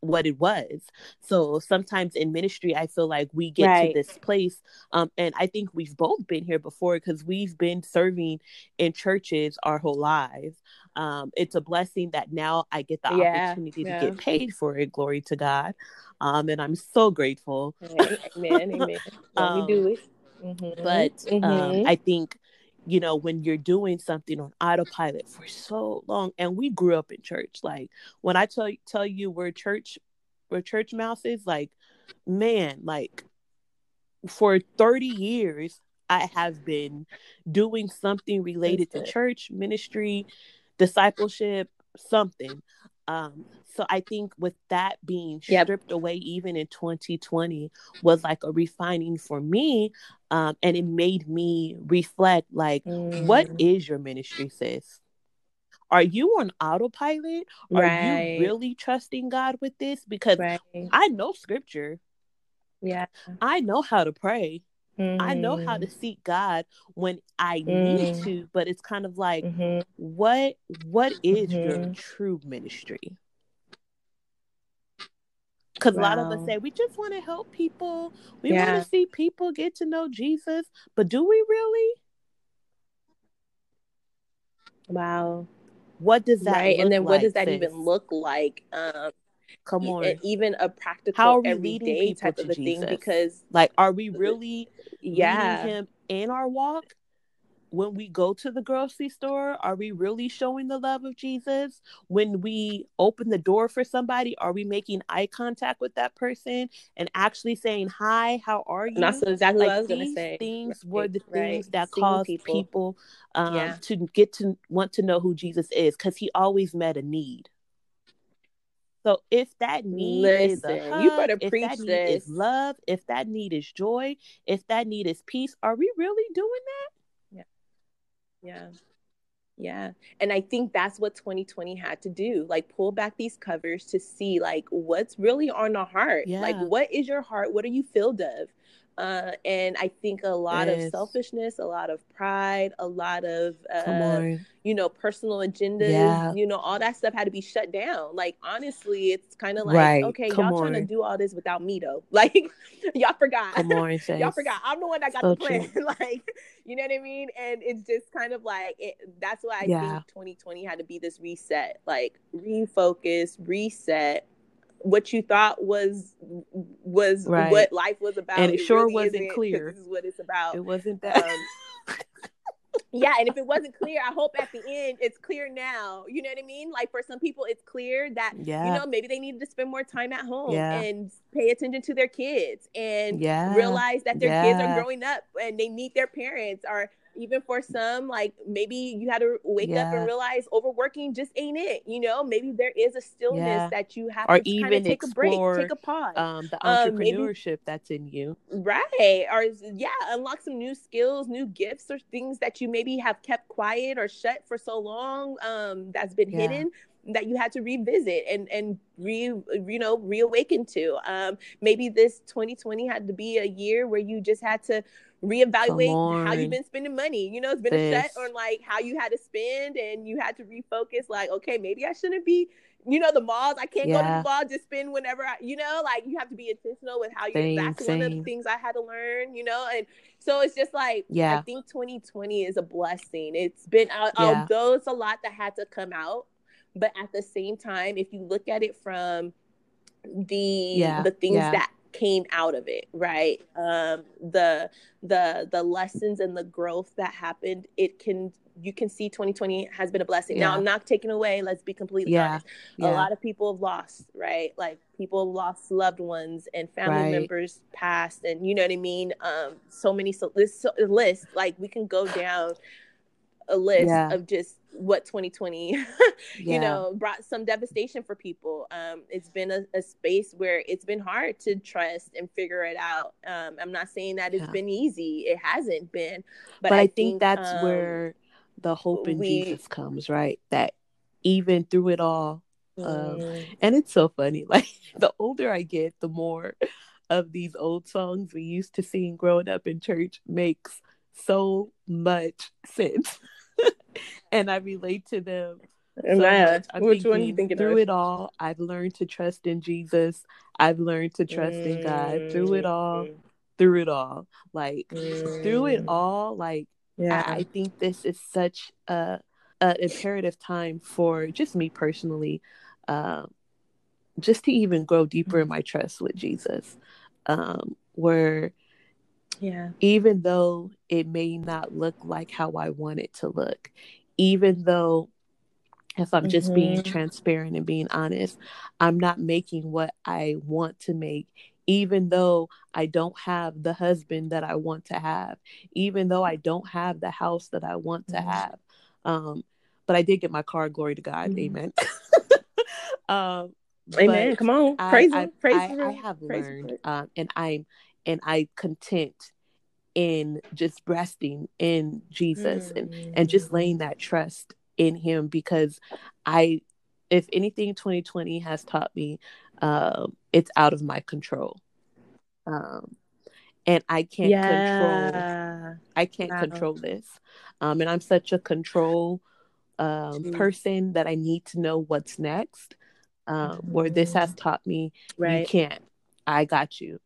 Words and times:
what 0.00 0.26
it 0.26 0.38
was. 0.38 0.80
So 1.20 1.58
sometimes 1.60 2.16
in 2.16 2.32
ministry, 2.32 2.74
I 2.74 2.86
feel 2.86 3.06
like 3.06 3.30
we 3.32 3.50
get 3.50 3.66
right. 3.66 3.94
to 3.94 4.02
this 4.02 4.18
place, 4.18 4.60
um, 4.92 5.10
and 5.16 5.34
I 5.38 5.46
think 5.46 5.70
we've 5.72 5.96
both 5.96 6.26
been 6.26 6.44
here 6.44 6.58
before 6.58 6.96
because 6.96 7.24
we've 7.24 7.56
been 7.56 7.82
serving 7.82 8.40
in 8.78 8.92
churches 8.92 9.58
our 9.62 9.78
whole 9.78 9.98
lives. 9.98 10.56
Um, 10.96 11.30
it's 11.36 11.54
a 11.54 11.60
blessing 11.60 12.10
that 12.10 12.32
now 12.32 12.64
I 12.70 12.82
get 12.82 13.02
the 13.02 13.16
yeah, 13.16 13.46
opportunity 13.50 13.82
yeah. 13.82 14.00
to 14.00 14.06
get 14.06 14.18
paid 14.18 14.54
for 14.54 14.76
it. 14.76 14.92
Glory 14.92 15.20
to 15.22 15.36
God, 15.36 15.74
um, 16.20 16.48
and 16.48 16.60
I'm 16.60 16.74
so 16.74 17.10
grateful. 17.10 17.74
Amen, 18.36 18.74
amen. 18.74 18.98
um, 19.36 19.60
we 19.60 19.74
do 19.74 19.86
it. 19.88 20.00
Mm-hmm. 20.44 20.82
But 20.82 21.12
um, 21.32 21.40
mm-hmm. 21.40 21.86
I 21.86 21.94
think 21.94 22.38
you 22.86 23.00
know, 23.00 23.16
when 23.16 23.44
you're 23.44 23.56
doing 23.56 23.98
something 23.98 24.40
on 24.40 24.52
autopilot 24.60 25.28
for 25.28 25.46
so 25.46 26.02
long, 26.06 26.32
and 26.38 26.56
we 26.56 26.70
grew 26.70 26.96
up 26.96 27.12
in 27.12 27.22
church. 27.22 27.60
Like 27.62 27.90
when 28.20 28.36
I 28.36 28.46
tell 28.46 28.70
tell 28.86 29.06
you 29.06 29.30
we're 29.30 29.50
church, 29.52 29.98
we're 30.50 30.62
church 30.62 30.92
mouses. 30.92 31.42
Like, 31.46 31.70
man, 32.26 32.80
like 32.82 33.24
for 34.28 34.58
30 34.78 35.06
years, 35.06 35.80
I 36.08 36.28
have 36.34 36.64
been 36.64 37.06
doing 37.50 37.88
something 37.88 38.42
related 38.42 38.90
to 38.92 39.04
church 39.04 39.50
ministry, 39.50 40.26
discipleship, 40.78 41.70
something. 41.96 42.62
Um, 43.08 43.46
so 43.74 43.86
I 43.88 44.00
think 44.00 44.32
with 44.38 44.54
that 44.68 44.96
being 45.04 45.40
stripped 45.40 45.84
yep. 45.88 45.90
away, 45.90 46.16
even 46.16 46.56
in 46.56 46.66
2020, 46.66 47.70
was 48.02 48.22
like 48.22 48.44
a 48.44 48.52
refining 48.52 49.16
for 49.18 49.40
me. 49.40 49.92
Um, 50.32 50.56
and 50.62 50.78
it 50.78 50.86
made 50.86 51.28
me 51.28 51.76
reflect 51.78 52.48
like, 52.54 52.84
mm. 52.84 53.26
what 53.26 53.50
is 53.58 53.86
your 53.86 53.98
ministry, 53.98 54.48
sis? 54.48 54.98
Are 55.90 56.02
you 56.02 56.36
on 56.40 56.50
autopilot? 56.58 57.46
Are 57.70 57.82
right. 57.82 58.38
you 58.38 58.40
really 58.40 58.74
trusting 58.74 59.28
God 59.28 59.58
with 59.60 59.76
this? 59.76 60.02
Because 60.08 60.38
right. 60.38 60.58
I 60.90 61.08
know 61.08 61.32
scripture. 61.32 61.98
Yeah. 62.80 63.06
I 63.42 63.60
know 63.60 63.82
how 63.82 64.04
to 64.04 64.12
pray. 64.12 64.62
Mm-hmm. 64.98 65.20
I 65.20 65.34
know 65.34 65.62
how 65.62 65.76
to 65.76 65.86
mm. 65.86 66.00
seek 66.00 66.24
God 66.24 66.64
when 66.94 67.18
I 67.38 67.60
mm-hmm. 67.60 67.96
need 67.96 68.14
mm. 68.14 68.24
to, 68.24 68.48
but 68.54 68.68
it's 68.68 68.80
kind 68.80 69.04
of 69.04 69.18
like 69.18 69.44
mm-hmm. 69.44 69.80
what 69.96 70.54
what 70.86 71.12
is 71.22 71.52
your 71.52 71.72
mm-hmm. 71.72 71.92
true 71.92 72.40
ministry? 72.42 73.18
Because 75.82 75.96
wow. 75.96 76.02
a 76.02 76.04
lot 76.04 76.18
of 76.18 76.38
us 76.38 76.46
say 76.46 76.58
we 76.58 76.70
just 76.70 76.96
want 76.96 77.12
to 77.12 77.20
help 77.20 77.50
people. 77.50 78.12
We 78.40 78.52
yeah. 78.52 78.72
want 78.72 78.84
to 78.84 78.88
see 78.88 79.06
people 79.06 79.52
get 79.52 79.74
to 79.76 79.86
know 79.86 80.08
Jesus. 80.08 80.66
But 80.94 81.08
do 81.08 81.26
we 81.28 81.44
really? 81.48 81.94
Wow. 84.88 85.46
What 85.98 86.24
does 86.24 86.40
that 86.42 86.52
right? 86.52 86.78
and 86.78 86.90
then 86.90 87.04
what 87.04 87.20
does 87.20 87.32
that 87.34 87.46
sis? 87.46 87.54
even 87.54 87.80
look 87.80 88.06
like? 88.10 88.62
Um 88.72 89.10
come 89.64 89.86
on. 89.86 90.04
even 90.22 90.56
a 90.58 90.68
practical 90.68 91.22
How 91.22 91.36
are 91.36 91.40
we 91.40 91.50
everyday 91.50 92.14
type 92.14 92.38
of 92.38 92.50
a 92.50 92.54
Jesus? 92.54 92.84
thing 92.84 92.88
because 92.88 93.44
like 93.52 93.72
are 93.78 93.92
we 93.92 94.08
really 94.08 94.68
yeah 95.00 95.64
him 95.64 95.88
in 96.08 96.30
our 96.30 96.48
walk? 96.48 96.94
When 97.72 97.94
we 97.94 98.06
go 98.06 98.34
to 98.34 98.50
the 98.50 98.60
grocery 98.60 99.08
store, 99.08 99.56
are 99.60 99.74
we 99.74 99.92
really 99.92 100.28
showing 100.28 100.68
the 100.68 100.78
love 100.78 101.04
of 101.04 101.16
Jesus? 101.16 101.80
When 102.08 102.42
we 102.42 102.84
open 102.98 103.30
the 103.30 103.38
door 103.38 103.68
for 103.68 103.82
somebody, 103.82 104.36
are 104.38 104.52
we 104.52 104.62
making 104.62 105.00
eye 105.08 105.26
contact 105.26 105.80
with 105.80 105.94
that 105.94 106.14
person 106.14 106.68
and 106.98 107.10
actually 107.14 107.54
saying, 107.54 107.88
Hi, 107.88 108.42
how 108.44 108.62
are 108.66 108.86
you? 108.86 109.00
that's 109.00 109.22
exactly 109.22 109.60
like, 109.60 109.68
what 109.68 109.74
I 109.74 109.78
was 109.78 109.88
going 109.88 110.00
to 110.00 110.12
say. 110.12 110.36
Things 110.38 110.82
right, 110.84 110.92
were 110.92 111.08
the 111.08 111.22
right. 111.28 111.32
things 111.32 111.68
that 111.70 111.88
Seeing 111.94 112.04
caused 112.04 112.26
people, 112.26 112.54
people 112.54 112.98
um, 113.34 113.54
yeah. 113.54 113.76
to 113.80 113.96
get 114.12 114.34
to 114.34 114.58
want 114.68 114.92
to 114.94 115.02
know 115.02 115.18
who 115.18 115.34
Jesus 115.34 115.68
is 115.72 115.96
because 115.96 116.18
he 116.18 116.30
always 116.34 116.74
met 116.74 116.98
a 116.98 117.02
need. 117.02 117.48
So 119.02 119.22
if 119.30 119.48
that 119.60 119.86
need 119.86 120.22
Listen, 120.22 120.50
is 120.50 120.64
a 120.64 120.90
hug, 120.90 121.04
you 121.04 121.10
better 121.10 121.38
if 121.40 121.50
preach 121.50 121.68
that 121.68 121.78
need 121.78 121.88
this. 121.88 122.24
is 122.24 122.30
love, 122.30 122.76
if 122.86 123.06
that 123.06 123.26
need 123.26 123.54
is 123.54 123.70
joy, 123.72 124.16
if 124.46 124.66
that 124.66 124.86
need 124.86 125.06
is 125.06 125.22
peace, 125.26 125.56
are 125.62 125.74
we 125.74 125.90
really 125.96 126.28
doing 126.34 126.50
that? 126.50 127.01
Yeah. 128.42 128.68
Yeah. 129.56 129.92
And 130.20 130.32
I 130.32 130.40
think 130.40 130.72
that's 130.72 130.98
what 130.98 131.14
2020 131.14 131.76
had 131.76 132.02
to 132.02 132.10
do. 132.10 132.46
Like 132.48 132.74
pull 132.74 132.92
back 132.92 133.16
these 133.16 133.36
covers 133.36 133.84
to 133.86 134.00
see 134.00 134.40
like 134.40 134.64
what's 134.70 135.18
really 135.18 135.50
on 135.50 135.74
the 135.74 135.84
heart. 135.84 136.26
Yeah. 136.26 136.40
Like 136.40 136.56
what 136.56 136.92
is 136.92 137.06
your 137.06 137.22
heart? 137.22 137.52
What 137.52 137.64
are 137.64 137.68
you 137.68 137.82
filled 137.82 138.20
of? 138.20 138.48
Uh, 138.98 139.32
and 139.44 139.76
I 139.78 139.90
think 140.02 140.20
a 140.22 140.28
lot 140.28 140.66
yes. 140.68 140.84
of 140.84 140.90
selfishness, 140.90 141.58
a 141.58 141.64
lot 141.64 141.88
of 141.88 142.00
pride, 142.14 142.72
a 142.78 142.86
lot 142.86 143.24
of 143.24 143.56
uh, 143.74 144.22
you 144.64 144.74
know 144.74 144.88
personal 144.88 145.38
agendas, 145.38 145.90
yeah. 145.90 146.34
you 146.34 146.46
know 146.46 146.58
all 146.58 146.78
that 146.78 146.96
stuff 146.96 147.14
had 147.14 147.24
to 147.24 147.30
be 147.30 147.40
shut 147.40 147.72
down. 147.72 148.14
Like 148.14 148.36
honestly, 148.42 149.12
it's 149.12 149.34
kind 149.34 149.58
of 149.58 149.66
like 149.66 149.76
right. 149.76 150.04
okay, 150.04 150.28
Come 150.28 150.46
y'all 150.46 150.56
on. 150.56 150.60
trying 150.72 150.86
to 150.86 150.86
do 150.86 151.02
all 151.02 151.16
this 151.16 151.32
without 151.32 151.62
me 151.62 151.78
though. 151.80 152.02
Like 152.12 152.50
y'all 152.94 153.14
forgot, 153.18 153.58
on, 153.58 153.98
y'all 154.18 154.30
forgot. 154.30 154.60
I'm 154.64 154.78
the 154.78 154.86
one 154.86 155.00
that 155.00 155.12
got 155.12 155.22
so 155.22 155.30
the 155.30 155.36
plan. 155.36 155.72
like 156.00 156.30
you 156.64 156.76
know 156.76 156.82
what 156.82 156.92
I 156.92 156.98
mean? 156.98 157.28
And 157.38 157.62
it's 157.62 157.86
just 157.86 158.12
kind 158.12 158.32
of 158.32 158.44
like 158.44 158.76
it, 158.78 158.96
that's 159.20 159.42
why 159.42 159.60
I 159.62 159.64
yeah. 159.66 159.92
think 159.94 160.08
2020 160.08 160.64
had 160.64 160.78
to 160.78 160.84
be 160.84 160.98
this 160.98 161.18
reset, 161.18 161.80
like 161.86 162.18
refocus, 162.36 163.36
reset 163.40 164.26
what 164.84 165.12
you 165.12 165.22
thought 165.22 165.62
was 165.62 166.14
was 166.20 167.26
right. 167.26 167.50
what 167.50 167.72
life 167.72 168.00
was 168.00 168.18
about. 168.18 168.38
And 168.38 168.52
it, 168.52 168.60
it 168.60 168.64
sure 168.64 168.86
really 168.86 168.94
wasn't 168.94 169.32
clear. 169.32 169.72
This 169.72 169.80
is 169.82 169.88
what 169.88 170.04
it's 170.04 170.18
about. 170.18 170.54
It 170.54 170.64
wasn't 170.64 171.02
that. 171.02 171.22
Um, 171.22 171.96
yeah, 172.92 173.14
and 173.18 173.28
if 173.28 173.36
it 173.36 173.46
wasn't 173.46 173.76
clear, 173.76 174.00
I 174.06 174.12
hope 174.12 174.32
at 174.38 174.50
the 174.52 174.62
end 174.68 174.98
it's 175.00 175.18
clear 175.18 175.48
now. 175.52 176.04
You 176.08 176.22
know 176.22 176.30
what 176.30 176.38
I 176.42 176.46
mean? 176.46 176.70
Like 176.70 176.90
for 176.90 177.02
some 177.06 177.18
people, 177.18 177.44
it's 177.48 177.62
clear 177.62 178.10
that 178.14 178.34
yeah. 178.42 178.66
you 178.66 178.78
know 178.78 178.86
maybe 178.86 179.06
they 179.06 179.18
needed 179.18 179.40
to 179.40 179.46
spend 179.46 179.70
more 179.70 179.84
time 179.84 180.12
at 180.12 180.26
home 180.26 180.52
yeah. 180.52 180.80
and 180.80 181.10
pay 181.32 181.50
attention 181.50 181.82
to 181.82 181.94
their 181.94 182.08
kids 182.08 182.68
and 182.74 183.20
yeah. 183.20 183.54
realize 183.54 184.02
that 184.04 184.20
their 184.20 184.42
kids 184.42 184.60
are 184.60 184.74
growing 184.80 185.02
up 185.02 185.22
and 185.40 185.58
they 185.58 185.68
need 185.68 185.94
their 185.94 186.06
parents 186.06 186.64
or 186.68 186.90
even 187.14 187.40
for 187.42 187.62
some 187.62 188.08
like 188.08 188.32
maybe 188.46 188.76
you 188.76 189.10
had 189.10 189.20
to 189.20 189.38
wake 189.44 189.68
yeah. 189.68 189.88
up 189.88 189.94
and 189.94 190.06
realize 190.06 190.46
overworking 190.52 191.14
just 191.14 191.30
ain't 191.36 191.58
it 191.58 191.82
you 191.86 192.00
know 192.00 192.22
maybe 192.24 192.52
there 192.52 192.72
is 192.76 192.96
a 192.96 193.00
stillness 193.00 193.44
yeah. 193.44 193.68
that 193.68 193.96
you 193.96 194.08
have 194.08 194.26
or 194.28 194.38
to 194.38 194.48
even 194.48 194.82
take 194.82 194.92
explore, 194.92 195.52
a 195.52 195.56
break 195.56 195.68
take 195.68 195.72
a 195.72 195.76
pause 195.76 196.12
um 196.16 196.48
the 196.50 196.58
entrepreneurship 196.64 196.88
um, 196.88 196.94
maybe, 196.96 197.60
that's 197.64 197.90
in 197.90 198.08
you 198.08 198.36
right 198.50 199.26
or 199.32 199.44
yeah 199.74 199.88
unlock 200.08 200.40
some 200.40 200.58
new 200.58 200.74
skills 200.74 201.28
new 201.28 201.46
gifts 201.46 201.90
or 201.90 201.98
things 202.10 202.38
that 202.38 202.60
you 202.60 202.68
maybe 202.68 202.96
have 202.96 203.22
kept 203.22 203.48
quiet 203.48 203.98
or 203.98 204.08
shut 204.08 204.42
for 204.46 204.56
so 204.58 204.78
long 204.78 205.36
um 205.46 205.90
that's 205.92 206.14
been 206.14 206.30
yeah. 206.30 206.40
hidden 206.40 206.70
that 207.08 207.26
you 207.26 207.36
had 207.36 207.50
to 207.50 207.60
revisit 207.60 208.24
and 208.30 208.48
and 208.50 208.78
re 208.96 209.32
you 209.66 209.78
know 209.78 209.98
reawaken 209.98 210.64
to 210.64 210.96
um 211.06 211.36
maybe 211.60 211.88
this 211.88 212.20
2020 212.26 212.86
had 212.86 213.08
to 213.08 213.12
be 213.12 213.38
a 213.38 213.44
year 213.44 213.88
where 213.88 214.00
you 214.00 214.20
just 214.20 214.42
had 214.42 214.62
to 214.62 214.82
reevaluate 215.22 216.26
how 216.26 216.32
you've 216.32 216.50
been 216.50 216.64
spending 216.64 216.96
money. 216.96 217.28
You 217.28 217.40
know, 217.40 217.52
it's 217.52 217.62
been 217.62 217.72
this. 217.72 217.96
a 217.96 218.02
set 218.02 218.12
on 218.18 218.32
like 218.32 218.60
how 218.64 218.80
you 218.80 218.98
had 218.98 219.10
to 219.10 219.18
spend 219.18 219.76
and 219.76 220.06
you 220.06 220.18
had 220.20 220.36
to 220.38 220.44
refocus, 220.44 221.08
like, 221.08 221.30
okay, 221.30 221.58
maybe 221.58 221.86
I 221.86 221.92
shouldn't 221.92 222.26
be, 222.26 222.48
you 222.86 222.98
know, 222.98 223.10
the 223.12 223.20
malls. 223.20 223.54
I 223.60 223.66
can't 223.66 223.88
yeah. 223.88 223.94
go 223.94 224.00
to 224.00 224.08
the 224.08 224.22
mall, 224.28 224.42
just 224.48 224.64
spend 224.64 224.92
whenever 224.92 225.22
I, 225.22 225.36
you 225.40 225.56
know, 225.56 225.82
like 225.84 226.04
you 226.06 226.18
have 226.18 226.28
to 226.30 226.34
be 226.34 226.50
intentional 226.50 226.98
with 226.98 227.12
how 227.14 227.26
you 227.26 227.34
same, 227.34 227.56
that's 227.56 227.84
same. 227.84 228.00
one 228.00 228.12
of 228.12 228.18
the 228.18 228.22
things 228.24 228.46
I 228.46 228.56
had 228.56 228.72
to 228.72 228.82
learn, 228.82 229.34
you 229.34 229.44
know, 229.44 229.68
and 229.72 229.86
so 230.18 230.40
it's 230.40 230.56
just 230.56 230.74
like 230.74 231.06
yeah. 231.08 231.38
I 231.38 231.42
think 231.42 231.66
2020 231.68 232.44
is 232.44 232.56
a 232.56 232.62
blessing. 232.62 233.36
It's 233.36 233.66
been 233.66 233.90
uh, 233.90 234.10
yeah. 234.18 234.40
although 234.40 234.74
it's 234.74 234.88
a 234.88 234.92
lot 234.92 235.18
that 235.22 235.32
had 235.32 235.54
to 235.56 235.66
come 235.66 235.92
out, 235.92 236.26
but 236.74 236.92
at 237.00 237.12
the 237.12 237.22
same 237.22 237.56
time, 237.56 237.96
if 237.96 238.12
you 238.12 238.22
look 238.22 238.48
at 238.48 238.64
it 238.64 238.76
from 238.82 239.32
the 240.04 240.36
yeah. 240.36 241.02
the 241.02 241.12
things 241.12 241.36
that 241.36 241.70
came 241.92 242.24
out 242.30 242.54
of 242.54 242.64
it 242.66 242.88
right 242.92 243.40
um 243.56 244.02
the 244.30 244.70
the 245.02 245.48
the 245.50 245.62
lessons 245.62 246.20
and 246.20 246.36
the 246.36 246.44
growth 246.44 246.94
that 246.96 247.12
happened 247.12 247.66
it 247.76 247.98
can 247.98 248.32
you 248.60 248.72
can 248.72 248.88
see 248.88 249.08
2020 249.08 249.68
has 249.76 249.90
been 249.90 250.00
a 250.02 250.04
blessing 250.04 250.36
yeah. 250.36 250.48
now 250.48 250.56
i'm 250.56 250.64
not 250.64 250.86
taking 250.86 251.10
away 251.10 251.42
let's 251.42 251.62
be 251.62 251.72
completely 251.72 252.12
yeah. 252.12 252.30
honest 252.30 252.46
yeah. 252.76 252.90
a 252.90 252.92
lot 252.92 253.12
of 253.12 253.20
people 253.20 253.52
have 253.52 253.60
lost 253.60 254.10
right 254.14 254.52
like 254.58 254.78
people 254.96 255.32
lost 255.32 255.70
loved 255.70 256.00
ones 256.00 256.48
and 256.54 256.68
family 256.70 257.02
right. 257.02 257.12
members 257.12 257.60
passed 257.72 258.24
and 258.24 258.46
you 258.46 258.54
know 258.54 258.62
what 258.62 258.72
i 258.72 258.76
mean 258.76 259.12
um 259.20 259.54
so 259.68 259.92
many 259.92 260.12
so 260.12 260.30
this 260.34 260.66
list 260.86 261.26
like 261.34 261.54
we 261.58 261.68
can 261.68 261.86
go 261.86 262.06
down 262.06 262.52
a 263.48 263.56
list 263.56 264.14
of 264.14 264.26
just 264.26 264.56
what 264.72 265.04
2020 265.04 265.72
yeah. 265.76 265.84
you 266.36 266.58
know 266.58 266.94
brought 266.96 267.22
some 267.24 267.44
devastation 267.44 268.02
for 268.02 268.14
people 268.14 268.66
um 268.70 269.02
it's 269.08 269.28
been 269.28 269.50
a, 269.50 269.60
a, 269.74 269.82
space 269.82 270.34
where 270.36 270.62
it's 270.66 270.84
been 270.84 270.98
hard 270.98 271.38
to 271.38 271.56
trust 271.56 272.10
and 272.18 272.28
figure 272.30 272.64
it 272.64 272.76
out 272.78 273.14
um 273.26 273.56
i'm 273.60 273.72
not 273.72 273.88
saying 273.88 274.16
that 274.16 274.34
it's 274.34 274.44
yeah. 274.44 274.50
been 274.50 274.68
easy 274.68 275.24
it 275.26 275.38
hasn't 275.42 275.90
been 275.92 276.24
but, 276.60 276.70
but 276.70 276.72
I, 276.72 276.80
I, 276.82 276.86
think, 276.86 276.94
think 276.94 277.20
that's 277.20 277.50
um, 277.50 277.62
where 277.62 278.14
the 278.60 278.74
hope 278.74 279.08
in 279.08 279.18
we, 279.18 279.44
jesus 279.44 279.68
comes 279.68 280.08
right 280.08 280.40
that 280.50 280.72
even 281.22 281.64
through 281.64 281.88
it 281.88 282.00
all 282.00 282.42
um 282.78 282.84
mm. 282.84 283.46
and 283.60 283.74
it's 283.74 283.92
so 283.92 284.08
funny 284.08 284.44
like 284.48 284.68
the 284.96 285.12
older 285.18 285.52
i 285.52 285.62
get 285.62 285.94
the 286.00 286.08
more 286.08 286.54
of 287.10 287.30
these 287.30 287.54
old 287.54 287.86
songs 287.86 288.32
we 288.32 288.42
used 288.42 288.74
to 288.74 288.82
sing 288.82 289.16
growing 289.16 289.48
up 289.48 289.66
in 289.66 289.80
church 289.80 290.22
makes 290.26 290.80
so 291.12 291.70
much 291.86 292.50
sense 292.64 293.18
and 294.32 294.50
I 294.50 294.56
relate 294.56 295.06
to 295.06 295.20
them. 295.20 295.60
So 296.00 296.16
much. 296.16 296.66
Which 296.76 297.04
one 297.04 297.22
you 297.22 297.34
think 297.34 297.56
through 297.56 297.78
it 297.78 297.90
all, 297.90 298.32
I've 298.40 298.60
learned 298.60 298.94
to 298.96 299.06
trust 299.06 299.46
in 299.46 299.60
Jesus. 299.60 300.22
I've 300.58 300.78
learned 300.78 301.14
to 301.14 301.26
trust 301.26 301.56
mm. 301.56 301.66
in 301.66 301.82
God 301.82 302.32
through 302.32 302.54
it 302.54 302.64
all. 302.64 303.04
Mm. 303.04 303.16
Through 303.58 303.82
it 303.82 303.88
all, 303.88 304.26
like 304.52 304.88
mm. 304.90 305.42
through 305.42 305.66
it 305.66 305.82
mm. 305.82 305.84
all, 305.86 306.34
like 306.34 306.66
yeah. 306.96 307.22
I, 307.24 307.32
I, 307.34 307.42
think 307.44 307.78
this 307.78 308.04
is 308.04 308.18
such 308.32 308.72
a 308.88 309.20
an 309.60 309.76
imperative 309.78 310.38
time 310.38 310.80
for 310.80 311.26
just 311.28 311.54
me 311.54 311.68
personally, 311.68 312.42
uh, 312.88 313.24
just 314.18 314.44
to 314.44 314.52
even 314.52 314.84
grow 314.84 315.06
deeper 315.06 315.38
in 315.40 315.48
my 315.48 315.60
trust 315.60 316.00
with 316.00 316.16
Jesus. 316.16 316.76
Um, 317.26 317.76
where 317.92 318.52
yeah. 319.40 319.70
Even 319.80 320.22
though 320.22 320.70
it 320.88 321.06
may 321.06 321.38
not 321.38 321.74
look 321.74 321.96
like 322.02 322.30
how 322.30 322.52
I 322.52 322.70
want 322.70 323.00
it 323.00 323.12
to 323.14 323.28
look, 323.28 323.70
even 324.16 324.62
though 324.62 325.08
if 325.96 326.14
I'm 326.14 326.28
just 326.28 326.48
mm-hmm. 326.48 326.54
being 326.54 326.82
transparent 326.82 327.56
and 327.56 327.66
being 327.66 327.88
honest, 327.90 328.38
I'm 328.80 328.98
not 328.98 329.18
making 329.18 329.70
what 329.70 329.94
I 330.06 330.36
want 330.44 330.80
to 330.80 330.94
make, 330.94 331.26
even 331.66 332.08
though 332.08 332.48
I 332.72 332.86
don't 332.86 333.18
have 333.18 333.62
the 333.62 333.72
husband 333.72 334.30
that 334.30 334.44
I 334.44 334.54
want 334.54 334.86
to 334.86 334.94
have, 334.94 335.38
even 335.72 336.08
though 336.08 336.24
I 336.24 336.36
don't 336.36 336.66
have 336.68 337.00
the 337.00 337.10
house 337.10 337.48
that 337.48 337.64
I 337.64 337.76
want 337.76 338.08
to 338.08 338.16
mm-hmm. 338.16 338.28
have. 338.28 338.58
Um, 339.04 339.44
but 339.86 339.96
I 339.96 340.02
did 340.02 340.18
get 340.18 340.30
my 340.30 340.42
car, 340.42 340.68
glory 340.68 340.94
to 340.94 341.02
God. 341.02 341.30
Mm-hmm. 341.30 341.56
Amen. 341.56 341.72
um, 343.08 343.54
Amen. 343.98 344.36
Come 344.36 344.50
on. 344.50 344.76
Praise 344.76 345.12
I, 345.12 345.22
I, 345.22 345.28
Praise 345.40 345.56
I, 345.56 345.88
I 345.88 345.92
have 345.92 346.20
Praise 346.26 346.44
learned, 346.44 346.78
um, 346.84 347.10
and 347.16 347.30
I'm 347.34 347.66
and 348.06 348.20
I'm 348.24 348.48
content 348.56 349.32
in 349.94 350.40
just 350.54 350.80
resting 350.86 351.48
in 351.58 352.02
Jesus 352.10 352.72
mm. 352.72 352.76
and 352.76 353.18
and 353.18 353.28
just 353.28 353.52
laying 353.52 353.78
that 353.78 353.98
trust 353.98 354.54
in 354.76 354.96
him 354.96 355.28
because 355.28 355.78
I 356.24 356.60
if 357.10 357.26
anything 357.32 357.74
2020 357.74 358.40
has 358.40 358.64
taught 358.64 358.90
me 358.94 359.18
um 359.60 360.16
it's 360.32 360.50
out 360.56 360.72
of 360.72 360.82
my 360.82 361.00
control. 361.00 361.60
Um 362.46 362.96
and 363.66 363.84
I 363.88 364.02
can't 364.02 364.30
yeah. 364.30 365.10
control 365.10 365.74
I 365.94 366.06
can't 366.06 366.30
wow. 366.30 366.40
control 366.40 366.74
this. 366.74 367.06
Um 367.60 367.80
and 367.80 367.90
I'm 367.90 368.00
such 368.00 368.32
a 368.32 368.38
control 368.38 369.20
um 369.78 370.32
person 370.32 370.94
that 370.94 371.06
I 371.06 371.16
need 371.16 371.44
to 371.46 371.60
know 371.60 371.78
what's 371.78 372.18
next. 372.18 372.76
Um 373.26 373.50
mm-hmm. 373.50 373.72
where 373.72 373.90
this 373.90 374.14
has 374.14 374.30
mm-hmm. 374.30 374.36
taught 374.36 374.66
me 374.66 374.92
right. 375.18 375.40
you 375.40 375.46
can't. 375.46 375.82
I 376.26 376.46
got 376.46 376.80
you 376.80 376.98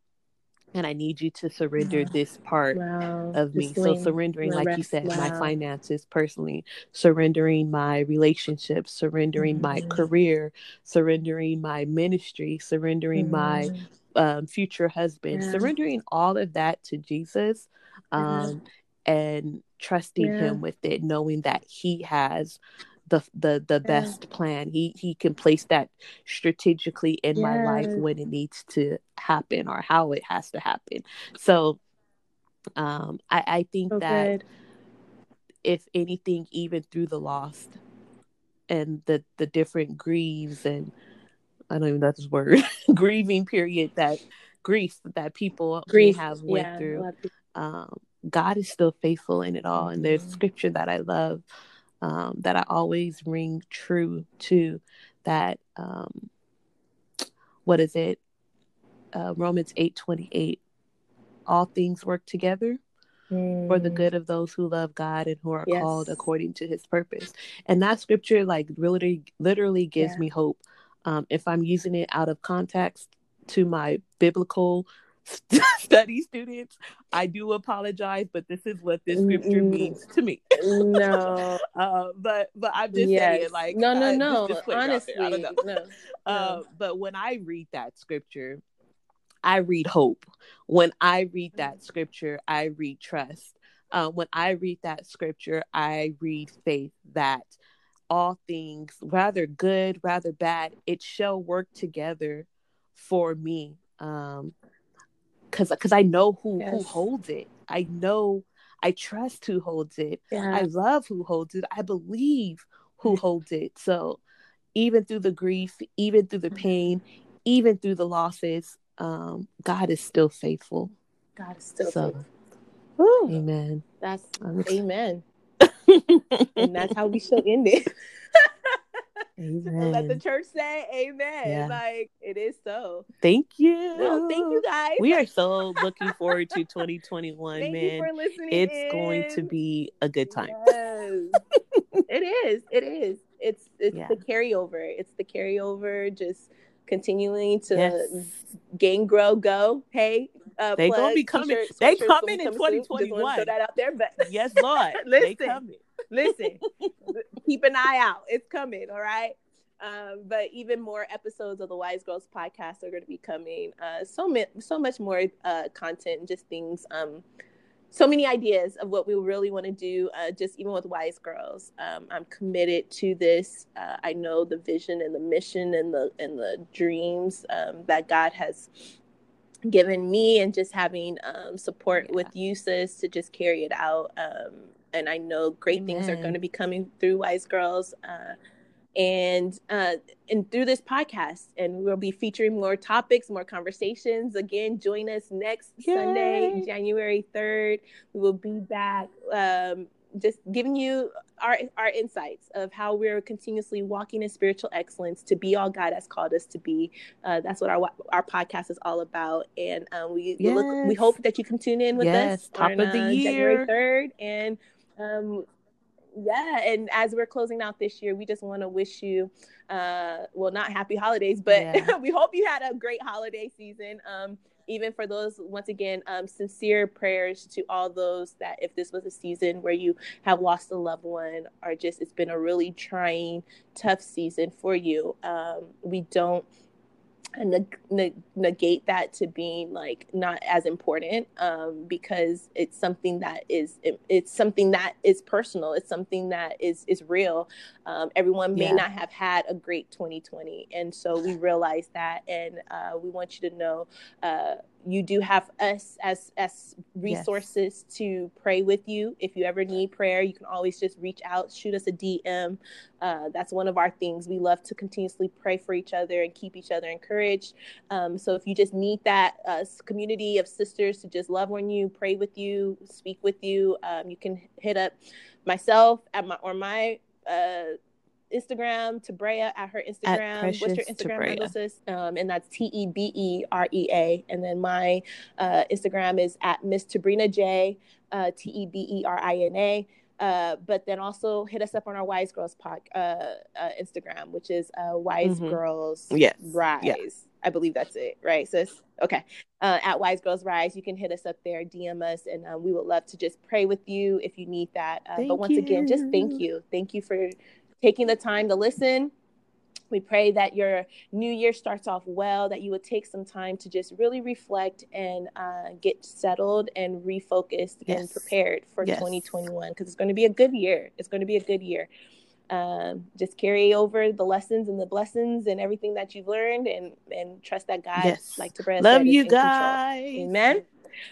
and 0.73 0.85
I 0.85 0.93
need 0.93 1.21
you 1.21 1.31
to 1.31 1.49
surrender 1.49 2.05
this 2.11 2.37
part 2.43 2.77
wow. 2.77 3.31
of 3.33 3.55
me. 3.55 3.73
So 3.73 3.95
surrendering, 3.95 4.53
like 4.53 4.77
you 4.77 4.83
said, 4.83 5.07
wow. 5.07 5.17
my 5.17 5.29
finances 5.31 6.05
personally, 6.05 6.65
surrendering 6.91 7.71
my 7.71 7.99
relationships, 7.99 8.91
surrendering 8.91 9.59
mm-hmm. 9.59 9.63
my 9.63 9.81
career, 9.81 10.51
surrendering 10.83 11.61
my 11.61 11.85
ministry, 11.85 12.59
surrendering 12.59 13.25
mm-hmm. 13.25 13.31
my 13.31 13.69
um, 14.15 14.47
future 14.47 14.87
husband, 14.87 15.43
yeah. 15.43 15.51
surrendering 15.51 16.01
all 16.07 16.37
of 16.37 16.53
that 16.53 16.83
to 16.85 16.97
Jesus, 16.97 17.67
um, 18.11 18.61
yeah. 19.05 19.13
and 19.13 19.63
trusting 19.79 20.25
yeah. 20.25 20.39
Him 20.39 20.61
with 20.61 20.77
it, 20.83 21.03
knowing 21.03 21.41
that 21.41 21.63
He 21.67 22.01
has 22.03 22.59
the 23.07 23.23
the 23.33 23.63
the 23.65 23.75
yeah. 23.75 24.01
best 24.01 24.29
plan. 24.29 24.69
He 24.69 24.93
he 24.97 25.15
can 25.15 25.33
place 25.33 25.65
that 25.65 25.89
strategically 26.25 27.13
in 27.23 27.41
my 27.41 27.63
life 27.63 27.89
when 27.89 28.19
it 28.19 28.27
needs 28.27 28.63
to 28.71 28.97
happen 29.17 29.67
or 29.67 29.81
how 29.81 30.11
it 30.11 30.23
has 30.27 30.51
to 30.51 30.59
happen. 30.59 31.03
So 31.37 31.79
um 32.75 33.19
I, 33.29 33.43
I 33.47 33.67
think 33.71 33.93
so 33.93 33.99
that 33.99 34.39
good. 34.39 34.43
if 35.63 35.85
anything, 35.93 36.47
even 36.51 36.83
through 36.83 37.07
the 37.07 37.19
lost 37.19 37.69
and 38.69 39.01
the 39.05 39.23
the 39.37 39.47
different 39.47 39.97
grieves 39.97 40.65
and 40.65 40.91
I 41.69 41.77
don't 41.77 41.87
even 41.87 41.99
know 42.01 42.11
this 42.11 42.27
word 42.27 42.63
grieving 42.93 43.45
period 43.45 43.91
that 43.95 44.19
grief 44.63 44.99
that 45.15 45.33
people 45.33 45.83
grief 45.87 46.17
have 46.17 46.41
went 46.41 46.67
yeah, 46.67 46.77
through. 46.77 47.11
Um, 47.55 47.97
God 48.29 48.57
is 48.57 48.69
still 48.69 48.95
faithful 49.01 49.41
in 49.41 49.55
it 49.55 49.65
all. 49.65 49.89
And 49.89 50.03
there's 50.03 50.21
mm-hmm. 50.21 50.31
scripture 50.31 50.69
that 50.71 50.89
I 50.89 50.97
love 50.97 51.41
um, 52.01 52.35
that 52.39 52.55
I 52.55 52.63
always 52.67 53.21
ring 53.25 53.63
true 53.69 54.25
to. 54.39 54.81
That 55.23 55.59
um, 55.75 56.29
what 57.63 57.79
is 57.79 57.95
it? 57.95 58.19
Uh, 59.13 59.33
Romans 59.35 59.73
eight 59.75 59.95
twenty 59.95 60.29
eight. 60.31 60.61
All 61.45 61.65
things 61.65 62.05
work 62.05 62.25
together 62.25 62.77
mm. 63.31 63.67
for 63.67 63.79
the 63.79 63.89
mm. 63.89 63.95
good 63.95 64.13
of 64.13 64.27
those 64.27 64.51
who 64.53 64.67
love 64.67 64.93
God 64.93 65.27
and 65.27 65.37
who 65.41 65.51
are 65.51 65.65
yes. 65.67 65.81
called 65.81 66.09
according 66.09 66.53
to 66.55 66.67
His 66.67 66.85
purpose. 66.85 67.33
And 67.65 67.81
that 67.81 67.99
scripture, 67.99 68.43
like, 68.43 68.67
really, 68.75 69.23
literally 69.39 69.85
gives 69.85 70.13
yeah. 70.13 70.19
me 70.19 70.27
hope. 70.27 70.59
Um, 71.05 71.25
if 71.29 71.47
I'm 71.47 71.63
using 71.63 71.95
it 71.95 72.09
out 72.11 72.27
of 72.27 72.41
context 72.41 73.07
to 73.47 73.63
my 73.63 74.01
biblical 74.19 74.85
study 75.79 76.21
students, 76.21 76.77
I 77.11 77.27
do 77.27 77.53
apologize, 77.53 78.27
but 78.31 78.47
this 78.47 78.65
is 78.65 78.81
what 78.81 79.01
this 79.05 79.21
scripture 79.21 79.61
means 79.61 80.05
to 80.13 80.21
me. 80.21 80.41
no, 80.63 81.59
uh, 81.75 82.07
but 82.15 82.49
but 82.55 82.71
I'm 82.73 82.93
just 82.93 83.09
yes. 83.09 83.19
saying, 83.19 83.51
like, 83.51 83.75
no, 83.75 83.93
no, 83.93 84.09
uh, 84.09 84.11
no. 84.13 84.47
Just, 84.47 84.65
just 84.65 84.77
Honestly, 84.77 85.43
no, 85.43 85.49
no. 85.65 85.85
Uh, 86.25 86.61
but 86.77 86.97
when 86.97 87.15
I 87.15 87.39
read 87.43 87.67
that 87.71 87.97
scripture, 87.97 88.61
I 89.43 89.57
read 89.57 89.87
hope. 89.87 90.25
When 90.65 90.91
I 90.99 91.29
read 91.31 91.53
that 91.57 91.83
scripture, 91.83 92.39
I 92.47 92.65
read 92.65 92.99
trust. 92.99 93.57
Uh, 93.91 94.09
when 94.09 94.27
I 94.33 94.51
read 94.51 94.79
that 94.83 95.05
scripture, 95.05 95.63
I 95.73 96.13
read 96.19 96.51
faith 96.65 96.91
that 97.13 97.43
all 98.09 98.39
things, 98.47 98.93
rather 99.01 99.47
good, 99.47 99.99
rather 100.03 100.31
bad, 100.31 100.73
it 100.85 101.01
shall 101.01 101.41
work 101.41 101.67
together 101.73 102.45
for 102.95 103.35
me. 103.35 103.75
Um, 103.99 104.53
cause, 105.57 105.73
cause 105.79 105.91
I 105.91 106.03
know 106.03 106.39
who, 106.43 106.59
yes. 106.59 106.71
who 106.71 106.83
holds 106.83 107.29
it. 107.29 107.47
I 107.67 107.87
know, 107.89 108.43
I 108.81 108.91
trust 108.91 109.45
who 109.45 109.59
holds 109.59 109.97
it. 109.97 110.21
Yeah. 110.31 110.55
I 110.55 110.61
love 110.61 111.07
who 111.07 111.23
holds 111.23 111.55
it. 111.55 111.65
I 111.75 111.81
believe 111.81 112.65
who 112.97 113.15
holds 113.15 113.51
it. 113.51 113.77
So 113.77 114.19
even 114.75 115.05
through 115.05 115.19
the 115.19 115.31
grief, 115.31 115.75
even 115.97 116.27
through 116.27 116.39
the 116.39 116.51
pain, 116.51 117.01
even 117.45 117.77
through 117.77 117.95
the 117.95 118.07
losses, 118.07 118.77
um, 118.99 119.47
God 119.63 119.89
is 119.89 120.01
still 120.01 120.29
faithful. 120.29 120.91
God 121.35 121.57
is 121.57 121.65
still 121.65 121.91
so, 121.91 122.05
faithful. 122.11 122.25
Woo. 122.97 123.37
Amen. 123.37 123.83
That's 123.99 124.23
amen. 124.69 125.23
and 126.55 126.75
that's 126.75 126.95
how 126.95 127.07
we 127.07 127.19
should 127.19 127.45
end 127.47 127.67
it. 127.67 127.87
Amen. 129.39 129.91
Let 129.91 130.07
the 130.07 130.15
church 130.15 130.45
say 130.53 130.87
amen. 130.93 131.43
Yeah. 131.45 131.67
Like 131.67 132.09
it 132.21 132.37
is 132.37 132.55
so. 132.63 133.05
Thank 133.21 133.47
you. 133.57 133.97
No, 133.97 134.27
thank 134.27 134.51
you 134.51 134.61
guys. 134.65 134.97
We 134.99 135.13
are 135.13 135.25
so 135.27 135.73
looking 135.83 136.11
forward 136.13 136.49
to 136.51 136.63
2021, 136.63 137.59
thank 137.59 137.73
man. 137.73 137.83
You 137.83 138.03
for 138.03 138.13
listening 138.13 138.49
it's 138.51 138.73
in. 138.73 138.91
going 138.91 139.29
to 139.35 139.43
be 139.43 139.91
a 140.01 140.09
good 140.09 140.31
time. 140.31 140.49
Yes. 140.67 141.11
it 142.09 142.47
is. 142.47 142.63
It 142.71 142.83
is. 142.83 143.19
It's 143.39 143.69
it's 143.79 143.95
yeah. 143.95 144.07
the 144.07 144.15
carryover. 144.15 144.95
It's 144.97 145.13
the 145.17 145.23
carryover 145.23 146.15
just 146.17 146.49
continuing 146.87 147.59
to 147.59 147.75
yes. 147.75 148.45
gain, 148.77 149.05
grow, 149.05 149.35
go. 149.35 149.83
Hey, 149.91 150.29
uh, 150.57 150.75
they 150.75 150.89
gonna 150.89 151.13
be 151.13 151.23
coming. 151.23 151.65
They 151.79 151.95
coming 151.95 152.39
in 152.39 152.53
twenty 152.53 152.81
twenty 152.81 153.11
one. 153.11 153.35
Throw 153.35 153.45
that 153.45 153.61
out 153.61 153.75
there, 153.75 153.95
but 153.95 154.13
yes, 154.31 154.51
Lord, 154.61 154.93
listen, 155.05 155.75
listen, 156.11 156.59
keep 157.45 157.63
an 157.63 157.75
eye 157.75 157.99
out. 158.01 158.23
It's 158.27 158.47
coming. 158.47 158.87
All 158.91 159.01
right. 159.01 159.33
Um, 159.79 160.23
but 160.25 160.47
even 160.51 160.81
more 160.81 161.05
episodes 161.11 161.61
of 161.61 161.69
the 161.69 161.75
Wise 161.75 162.03
Girls 162.03 162.27
podcast 162.35 162.83
are 162.83 162.89
going 162.89 163.03
to 163.03 163.07
be 163.07 163.19
coming. 163.19 163.73
Uh, 163.81 164.03
so, 164.03 164.27
mi- 164.27 164.45
so 164.59 164.79
much 164.79 164.99
more 164.99 165.23
uh, 165.45 165.63
content 165.75 166.19
and 166.19 166.27
just 166.27 166.47
things 166.47 166.85
um, 166.89 167.23
so 167.89 168.07
many 168.07 168.25
ideas 168.25 168.75
of 168.77 168.89
what 168.89 169.07
we 169.07 169.15
really 169.15 169.51
want 169.51 169.65
to 169.65 169.71
do 169.71 170.09
uh, 170.17 170.31
just 170.31 170.59
even 170.59 170.71
with 170.71 170.85
wise 170.85 171.17
girls 171.19 171.71
um, 171.79 172.05
i'm 172.11 172.25
committed 172.25 172.89
to 172.91 173.15
this 173.15 173.67
uh, 173.77 173.97
i 174.03 174.13
know 174.13 174.43
the 174.43 174.57
vision 174.57 175.01
and 175.01 175.15
the 175.15 175.19
mission 175.19 175.73
and 175.73 175.93
the 175.93 176.11
and 176.19 176.37
the 176.37 176.65
dreams 176.73 177.45
um, 177.49 177.83
that 177.87 178.07
god 178.07 178.33
has 178.33 178.69
given 179.69 180.09
me 180.11 180.39
and 180.39 180.53
just 180.53 180.73
having 180.73 181.17
um, 181.23 181.57
support 181.57 182.05
yeah. 182.09 182.15
with 182.15 182.27
you 182.35 182.53
sis 182.55 182.95
to 182.95 183.07
just 183.07 183.31
carry 183.31 183.63
it 183.63 183.71
out 183.73 184.11
um, 184.17 184.53
and 184.97 185.09
i 185.09 185.17
know 185.17 185.51
great 185.51 185.81
Amen. 185.81 185.97
things 185.97 186.09
are 186.09 186.15
going 186.15 186.33
to 186.33 186.39
be 186.39 186.49
coming 186.49 186.89
through 186.99 187.17
wise 187.19 187.45
girls 187.45 187.93
uh, 188.03 188.33
and 188.95 189.59
uh, 189.69 189.93
and 190.29 190.51
through 190.51 190.65
this 190.65 190.81
podcast 190.81 191.47
and 191.57 191.83
we'll 191.83 191.97
be 191.97 192.11
featuring 192.11 192.55
more 192.55 192.75
topics 192.75 193.29
more 193.29 193.43
conversations 193.43 194.35
again 194.35 194.79
join 194.79 195.09
us 195.09 195.25
next 195.29 195.73
Yay. 195.77 195.95
sunday 195.95 196.63
january 196.65 197.25
3rd 197.33 197.79
we 198.13 198.19
will 198.19 198.33
be 198.33 198.59
back 198.59 199.07
um, 199.31 199.87
just 200.19 200.39
giving 200.51 200.75
you 200.75 201.11
our 201.41 201.57
our 201.77 201.89
insights 201.89 202.49
of 202.55 202.71
how 202.71 202.93
we're 202.93 203.21
continuously 203.21 203.81
walking 203.81 204.23
in 204.23 204.29
spiritual 204.29 204.69
excellence 204.73 205.21
to 205.23 205.35
be 205.35 205.55
all 205.55 205.69
God 205.69 205.93
has 205.93 206.07
called 206.07 206.33
us 206.33 206.45
to 206.47 206.59
be. 206.59 206.91
Uh, 207.23 207.41
that's 207.41 207.61
what 207.61 207.69
our 207.69 207.89
our 208.11 208.23
podcast 208.23 208.71
is 208.71 208.79
all 208.83 209.01
about, 209.01 209.47
and 209.57 209.87
um, 209.91 210.13
we 210.13 210.35
yes. 210.39 210.55
look. 210.55 210.87
We 210.87 210.95
hope 210.95 211.21
that 211.23 211.37
you 211.37 211.43
can 211.43 211.57
tune 211.57 211.81
in 211.81 211.97
with 211.97 212.05
yes. 212.07 212.41
us 212.41 212.49
top 212.53 212.71
on, 212.71 212.79
of 212.79 212.91
the 212.91 213.03
uh, 213.03 213.09
year, 213.09 213.31
January 213.31 213.65
third, 213.65 214.11
and 214.19 214.57
um, 214.99 215.45
yeah 216.19 216.59
and 216.65 216.89
as 216.91 217.13
we're 217.13 217.25
closing 217.25 217.61
out 217.61 217.77
this 217.79 218.01
year 218.01 218.15
we 218.15 218.25
just 218.25 218.41
want 218.41 218.61
to 218.61 218.67
wish 218.67 219.03
you 219.03 219.29
uh 219.69 220.19
well 220.33 220.51
not 220.51 220.71
happy 220.71 220.95
holidays 220.95 221.41
but 221.41 221.61
yeah. 221.61 221.97
we 222.01 222.09
hope 222.09 222.31
you 222.33 222.45
had 222.45 222.61
a 222.63 222.73
great 222.73 223.01
holiday 223.03 223.49
season 223.55 223.99
um 224.11 224.37
even 224.69 224.91
for 224.91 225.07
those 225.07 225.35
once 225.39 225.69
again 225.69 226.01
um, 226.07 226.27
sincere 226.27 226.87
prayers 226.87 227.45
to 227.45 227.63
all 227.69 227.89
those 227.89 228.35
that 228.39 228.57
if 228.61 228.75
this 228.75 228.91
was 228.91 229.05
a 229.05 229.11
season 229.11 229.61
where 229.61 229.73
you 229.73 229.95
have 230.23 230.41
lost 230.41 230.71
a 230.71 230.75
loved 230.75 231.03
one 231.03 231.47
or 231.63 231.75
just 231.75 232.01
it's 232.01 232.13
been 232.13 232.29
a 232.29 232.39
really 232.39 232.71
trying 232.71 233.43
tough 233.75 234.01
season 234.01 234.51
for 234.51 234.75
you 234.75 235.15
um, 235.23 235.65
we 235.83 236.01
don't 236.11 236.45
neg- 237.37 238.17
negate 238.35 238.85
that 238.87 239.13
to 239.13 239.27
being 239.27 239.73
like 239.73 240.07
not 240.13 240.39
as 240.47 240.65
important 240.65 241.27
um, 241.37 241.85
because 241.87 242.49
it's 242.55 242.77
something 242.77 243.19
that 243.19 243.43
is 243.49 243.79
it, 243.83 243.99
it's 244.09 244.31
something 244.31 244.71
that 244.71 244.93
is 245.03 245.21
personal. 245.21 245.73
It's 245.73 245.89
something 245.89 246.29
that 246.29 246.55
is 246.59 246.83
is 246.87 247.03
real. 247.07 247.49
Um, 247.85 248.09
everyone 248.15 248.55
may 248.55 248.65
yeah. 248.65 248.73
not 248.73 248.91
have 248.91 249.11
had 249.11 249.45
a 249.49 249.53
great 249.53 249.89
2020 249.91 250.67
and 250.73 250.93
so 250.93 251.19
we 251.19 251.35
realize 251.35 251.89
that 251.93 252.21
and 252.27 252.55
uh, 252.69 252.97
we 253.01 253.09
want 253.09 253.41
you 253.41 253.49
to 253.49 253.55
know 253.55 253.87
uh, 254.23 254.55
you 254.85 255.03
do 255.03 255.19
have 255.19 255.49
us 255.59 255.97
as 256.01 256.31
as 256.37 256.75
resources 256.95 257.85
yes. 257.87 257.97
to 257.97 258.31
pray 258.41 258.61
with 258.61 258.87
you. 258.87 259.15
If 259.19 259.35
you 259.35 259.43
ever 259.45 259.63
need 259.65 259.91
prayer 259.91 260.21
you 260.21 260.33
can 260.33 260.45
always 260.45 260.79
just 260.79 260.97
reach 260.99 261.19
out 261.25 261.51
shoot 261.51 261.73
us 261.73 261.87
a 261.87 261.91
dm 261.91 262.57
uh, 263.01 263.29
that's 263.33 263.53
one 263.53 263.67
of 263.67 263.77
our 263.77 263.91
things. 263.91 264.27
We 264.27 264.39
love 264.39 264.63
to 264.63 264.75
continuously 264.75 265.29
pray 265.39 265.57
for 265.57 265.73
each 265.73 265.93
other 265.93 266.23
and 266.23 266.33
keep 266.33 266.55
each 266.55 266.71
other 266.71 266.89
encouraged. 266.89 267.53
Um, 267.89 268.17
so 268.17 268.33
if 268.33 268.47
you 268.47 268.55
just 268.55 268.73
need 268.73 269.03
that 269.03 269.35
uh, 269.47 269.63
community 269.85 270.37
of 270.37 270.47
sisters 270.47 270.99
to 270.99 271.07
just 271.07 271.29
love 271.29 271.51
on 271.51 271.69
you 271.69 271.89
pray 271.89 272.15
with 272.15 272.37
you 272.37 272.77
speak 272.85 273.19
with 273.21 273.43
you 273.43 273.77
um, 273.83 274.09
you 274.09 274.17
can 274.17 274.41
hit 274.59 274.77
up 274.77 274.93
myself 275.45 276.01
at 276.13 276.25
my 276.25 276.37
or 276.41 276.53
my 276.53 276.99
uh, 277.29 277.75
Instagram, 278.33 279.05
Tabrea 279.05 279.51
at 279.55 279.69
her 279.69 279.83
Instagram. 279.87 280.43
At 280.43 280.57
What's 280.57 280.61
your 280.61 280.85
Instagram 280.85 281.27
handle, 281.27 281.49
sis? 281.49 281.81
Um, 281.87 282.17
and 282.17 282.29
that's 282.29 282.47
T 282.49 282.65
E 282.73 282.87
B 282.87 283.11
E 283.15 283.43
R 283.51 283.67
E 283.71 283.87
A. 283.91 284.25
And 284.29 284.43
then 284.43 284.59
my 284.59 285.01
uh, 285.37 285.63
Instagram 285.71 286.23
is 286.23 286.37
at 286.41 286.63
Miss 286.63 286.83
Tabrina 286.83 287.31
J, 287.31 287.77
uh, 288.11 288.31
T 288.35 288.49
E 288.49 288.65
B 288.65 288.87
E 288.89 289.03
R 289.05 289.19
I 289.19 289.35
N 289.37 289.55
A. 289.55 289.87
Uh, 290.19 290.55
but 290.65 290.85
then 290.85 290.99
also 290.99 291.45
hit 291.45 291.61
us 291.61 291.75
up 291.75 291.87
on 291.87 291.95
our 291.95 292.03
Wise 292.03 292.31
Girls 292.31 292.55
pod, 292.55 292.81
uh, 292.95 292.97
uh, 293.55 293.69
Instagram, 293.79 294.29
which 294.29 294.49
is 294.49 294.71
uh, 294.77 294.97
Wise 294.97 295.35
mm-hmm. 295.35 295.49
Girls 295.49 296.07
yes. 296.09 296.33
Rise. 296.41 296.81
Yeah. 296.83 296.95
I 297.43 297.49
believe 297.51 297.75
that's 297.75 297.95
it, 297.95 298.17
right, 298.23 298.47
sis? 298.47 298.81
Okay. 299.01 299.23
Uh, 299.61 299.79
at 299.83 299.99
Wise 299.99 300.21
Girls 300.21 300.43
Rise, 300.43 300.75
you 300.75 300.81
can 300.81 300.97
hit 300.97 301.11
us 301.11 301.25
up 301.25 301.37
there, 301.45 301.63
DM 301.63 302.01
us, 302.01 302.21
and 302.25 302.45
uh, 302.45 302.57
we 302.57 302.73
would 302.73 302.85
love 302.85 303.05
to 303.07 303.17
just 303.17 303.41
pray 303.43 303.65
with 303.65 303.87
you 303.87 304.19
if 304.23 304.37
you 304.37 304.47
need 304.47 304.69
that. 304.73 305.03
Uh, 305.09 305.23
but 305.27 305.35
once 305.35 305.53
you. 305.53 305.59
again, 305.59 305.87
just 305.87 306.05
thank 306.11 306.39
you. 306.41 306.63
Thank 306.71 306.93
you 306.93 307.01
for 307.01 307.29
taking 307.81 308.07
the 308.07 308.15
time 308.15 308.49
to 308.49 308.55
listen. 308.55 309.11
We 309.89 309.99
pray 310.01 310.31
that 310.31 310.55
your 310.55 310.85
new 311.11 311.31
year 311.31 311.53
starts 311.53 311.87
off 311.87 312.03
well, 312.05 312.49
that 312.49 312.61
you 312.61 312.71
would 312.71 312.83
take 312.83 313.05
some 313.05 313.23
time 313.23 313.55
to 313.57 313.69
just 313.69 313.93
really 313.97 314.19
reflect 314.19 314.83
and 314.91 315.29
uh, 315.35 315.69
get 315.81 316.03
settled 316.05 316.69
and 316.75 317.01
refocused 317.03 317.77
yes. 317.85 317.99
and 317.99 318.11
prepared 318.11 318.65
for 318.75 318.83
yes. 318.85 318.97
2021 318.97 319.69
because 319.69 319.87
it's 319.87 319.95
going 319.95 320.09
to 320.09 320.13
be 320.13 320.25
a 320.25 320.29
good 320.29 320.53
year. 320.53 320.89
It's 320.97 321.07
going 321.07 321.21
to 321.21 321.27
be 321.27 321.37
a 321.37 321.43
good 321.43 321.61
year. 321.61 321.87
Um, 322.49 323.05
just 323.17 323.37
carry 323.37 323.73
over 323.73 324.11
the 324.11 324.23
lessons 324.23 324.69
and 324.69 324.79
the 324.79 324.85
blessings 324.85 325.47
and 325.47 325.59
everything 325.59 325.95
that 325.95 326.15
you've 326.15 326.29
learned 326.29 326.65
and 326.67 326.93
and 327.11 327.43
trust 327.43 327.67
that 327.67 327.83
God, 327.83 328.05
yes. 328.05 328.37
like 328.37 328.53
to 328.53 328.79
love 328.81 329.05
you 329.05 329.25
guys. 329.25 330.01
Control. 330.01 330.29
Amen. 330.29 330.63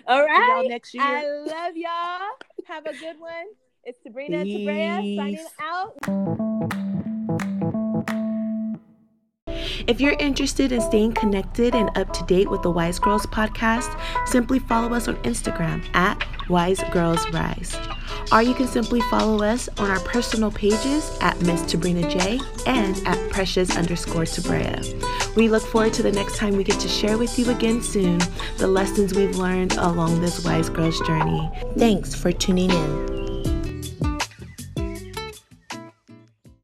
All 0.08 0.24
right. 0.24 0.66
next 0.68 0.94
year. 0.94 1.04
I 1.04 1.26
love 1.26 1.76
y'all. 1.76 2.20
Have 2.68 2.86
a 2.86 2.94
good 2.94 3.20
one. 3.20 3.46
It's 3.88 4.02
Sabrina 4.02 4.44
Peace. 4.44 4.68
Tabrea 4.68 5.16
signing 5.16 5.46
out. 5.62 5.94
If 9.88 10.02
you're 10.02 10.16
interested 10.20 10.72
in 10.72 10.82
staying 10.82 11.14
connected 11.14 11.76
and 11.76 11.96
up 11.96 12.12
to 12.14 12.24
date 12.24 12.50
with 12.50 12.64
the 12.64 12.72
Wise 12.72 12.98
Girls 12.98 13.28
podcast, 13.28 13.96
simply 14.28 14.58
follow 14.58 14.96
us 14.96 15.08
on 15.08 15.18
Instagram 15.18 15.86
at 15.94 16.20
Wise 16.50 16.82
Girls 16.92 17.30
Rise. 17.30 17.78
Or 18.32 18.42
you 18.42 18.56
can 18.56 18.66
simply 18.68 19.02
follow 19.02 19.44
us 19.44 19.70
on 19.78 19.92
our 19.92 20.00
personal 20.00 20.50
pages 20.50 21.16
at 21.22 21.40
Miss 21.42 21.62
Tabrina 21.62 22.10
J 22.10 22.40
and 22.66 23.00
at 23.06 23.30
Precious 23.30 23.78
underscore 23.78 24.24
Tabrea. 24.24 25.36
We 25.36 25.48
look 25.48 25.64
forward 25.64 25.94
to 25.94 26.02
the 26.02 26.12
next 26.12 26.38
time 26.38 26.58
we 26.58 26.64
get 26.64 26.80
to 26.80 26.88
share 26.88 27.20
with 27.20 27.38
you 27.38 27.52
again 27.52 27.84
soon 27.84 28.18
the 28.58 28.68
lessons 28.68 29.14
we've 29.14 29.38
learned 29.38 29.74
along 29.78 30.22
this 30.22 30.44
Wise 30.44 30.70
Girls 30.70 31.00
journey. 31.02 31.52
Thanks 31.78 32.16
for 32.16 32.32
tuning 32.32 32.72
in. 32.72 33.15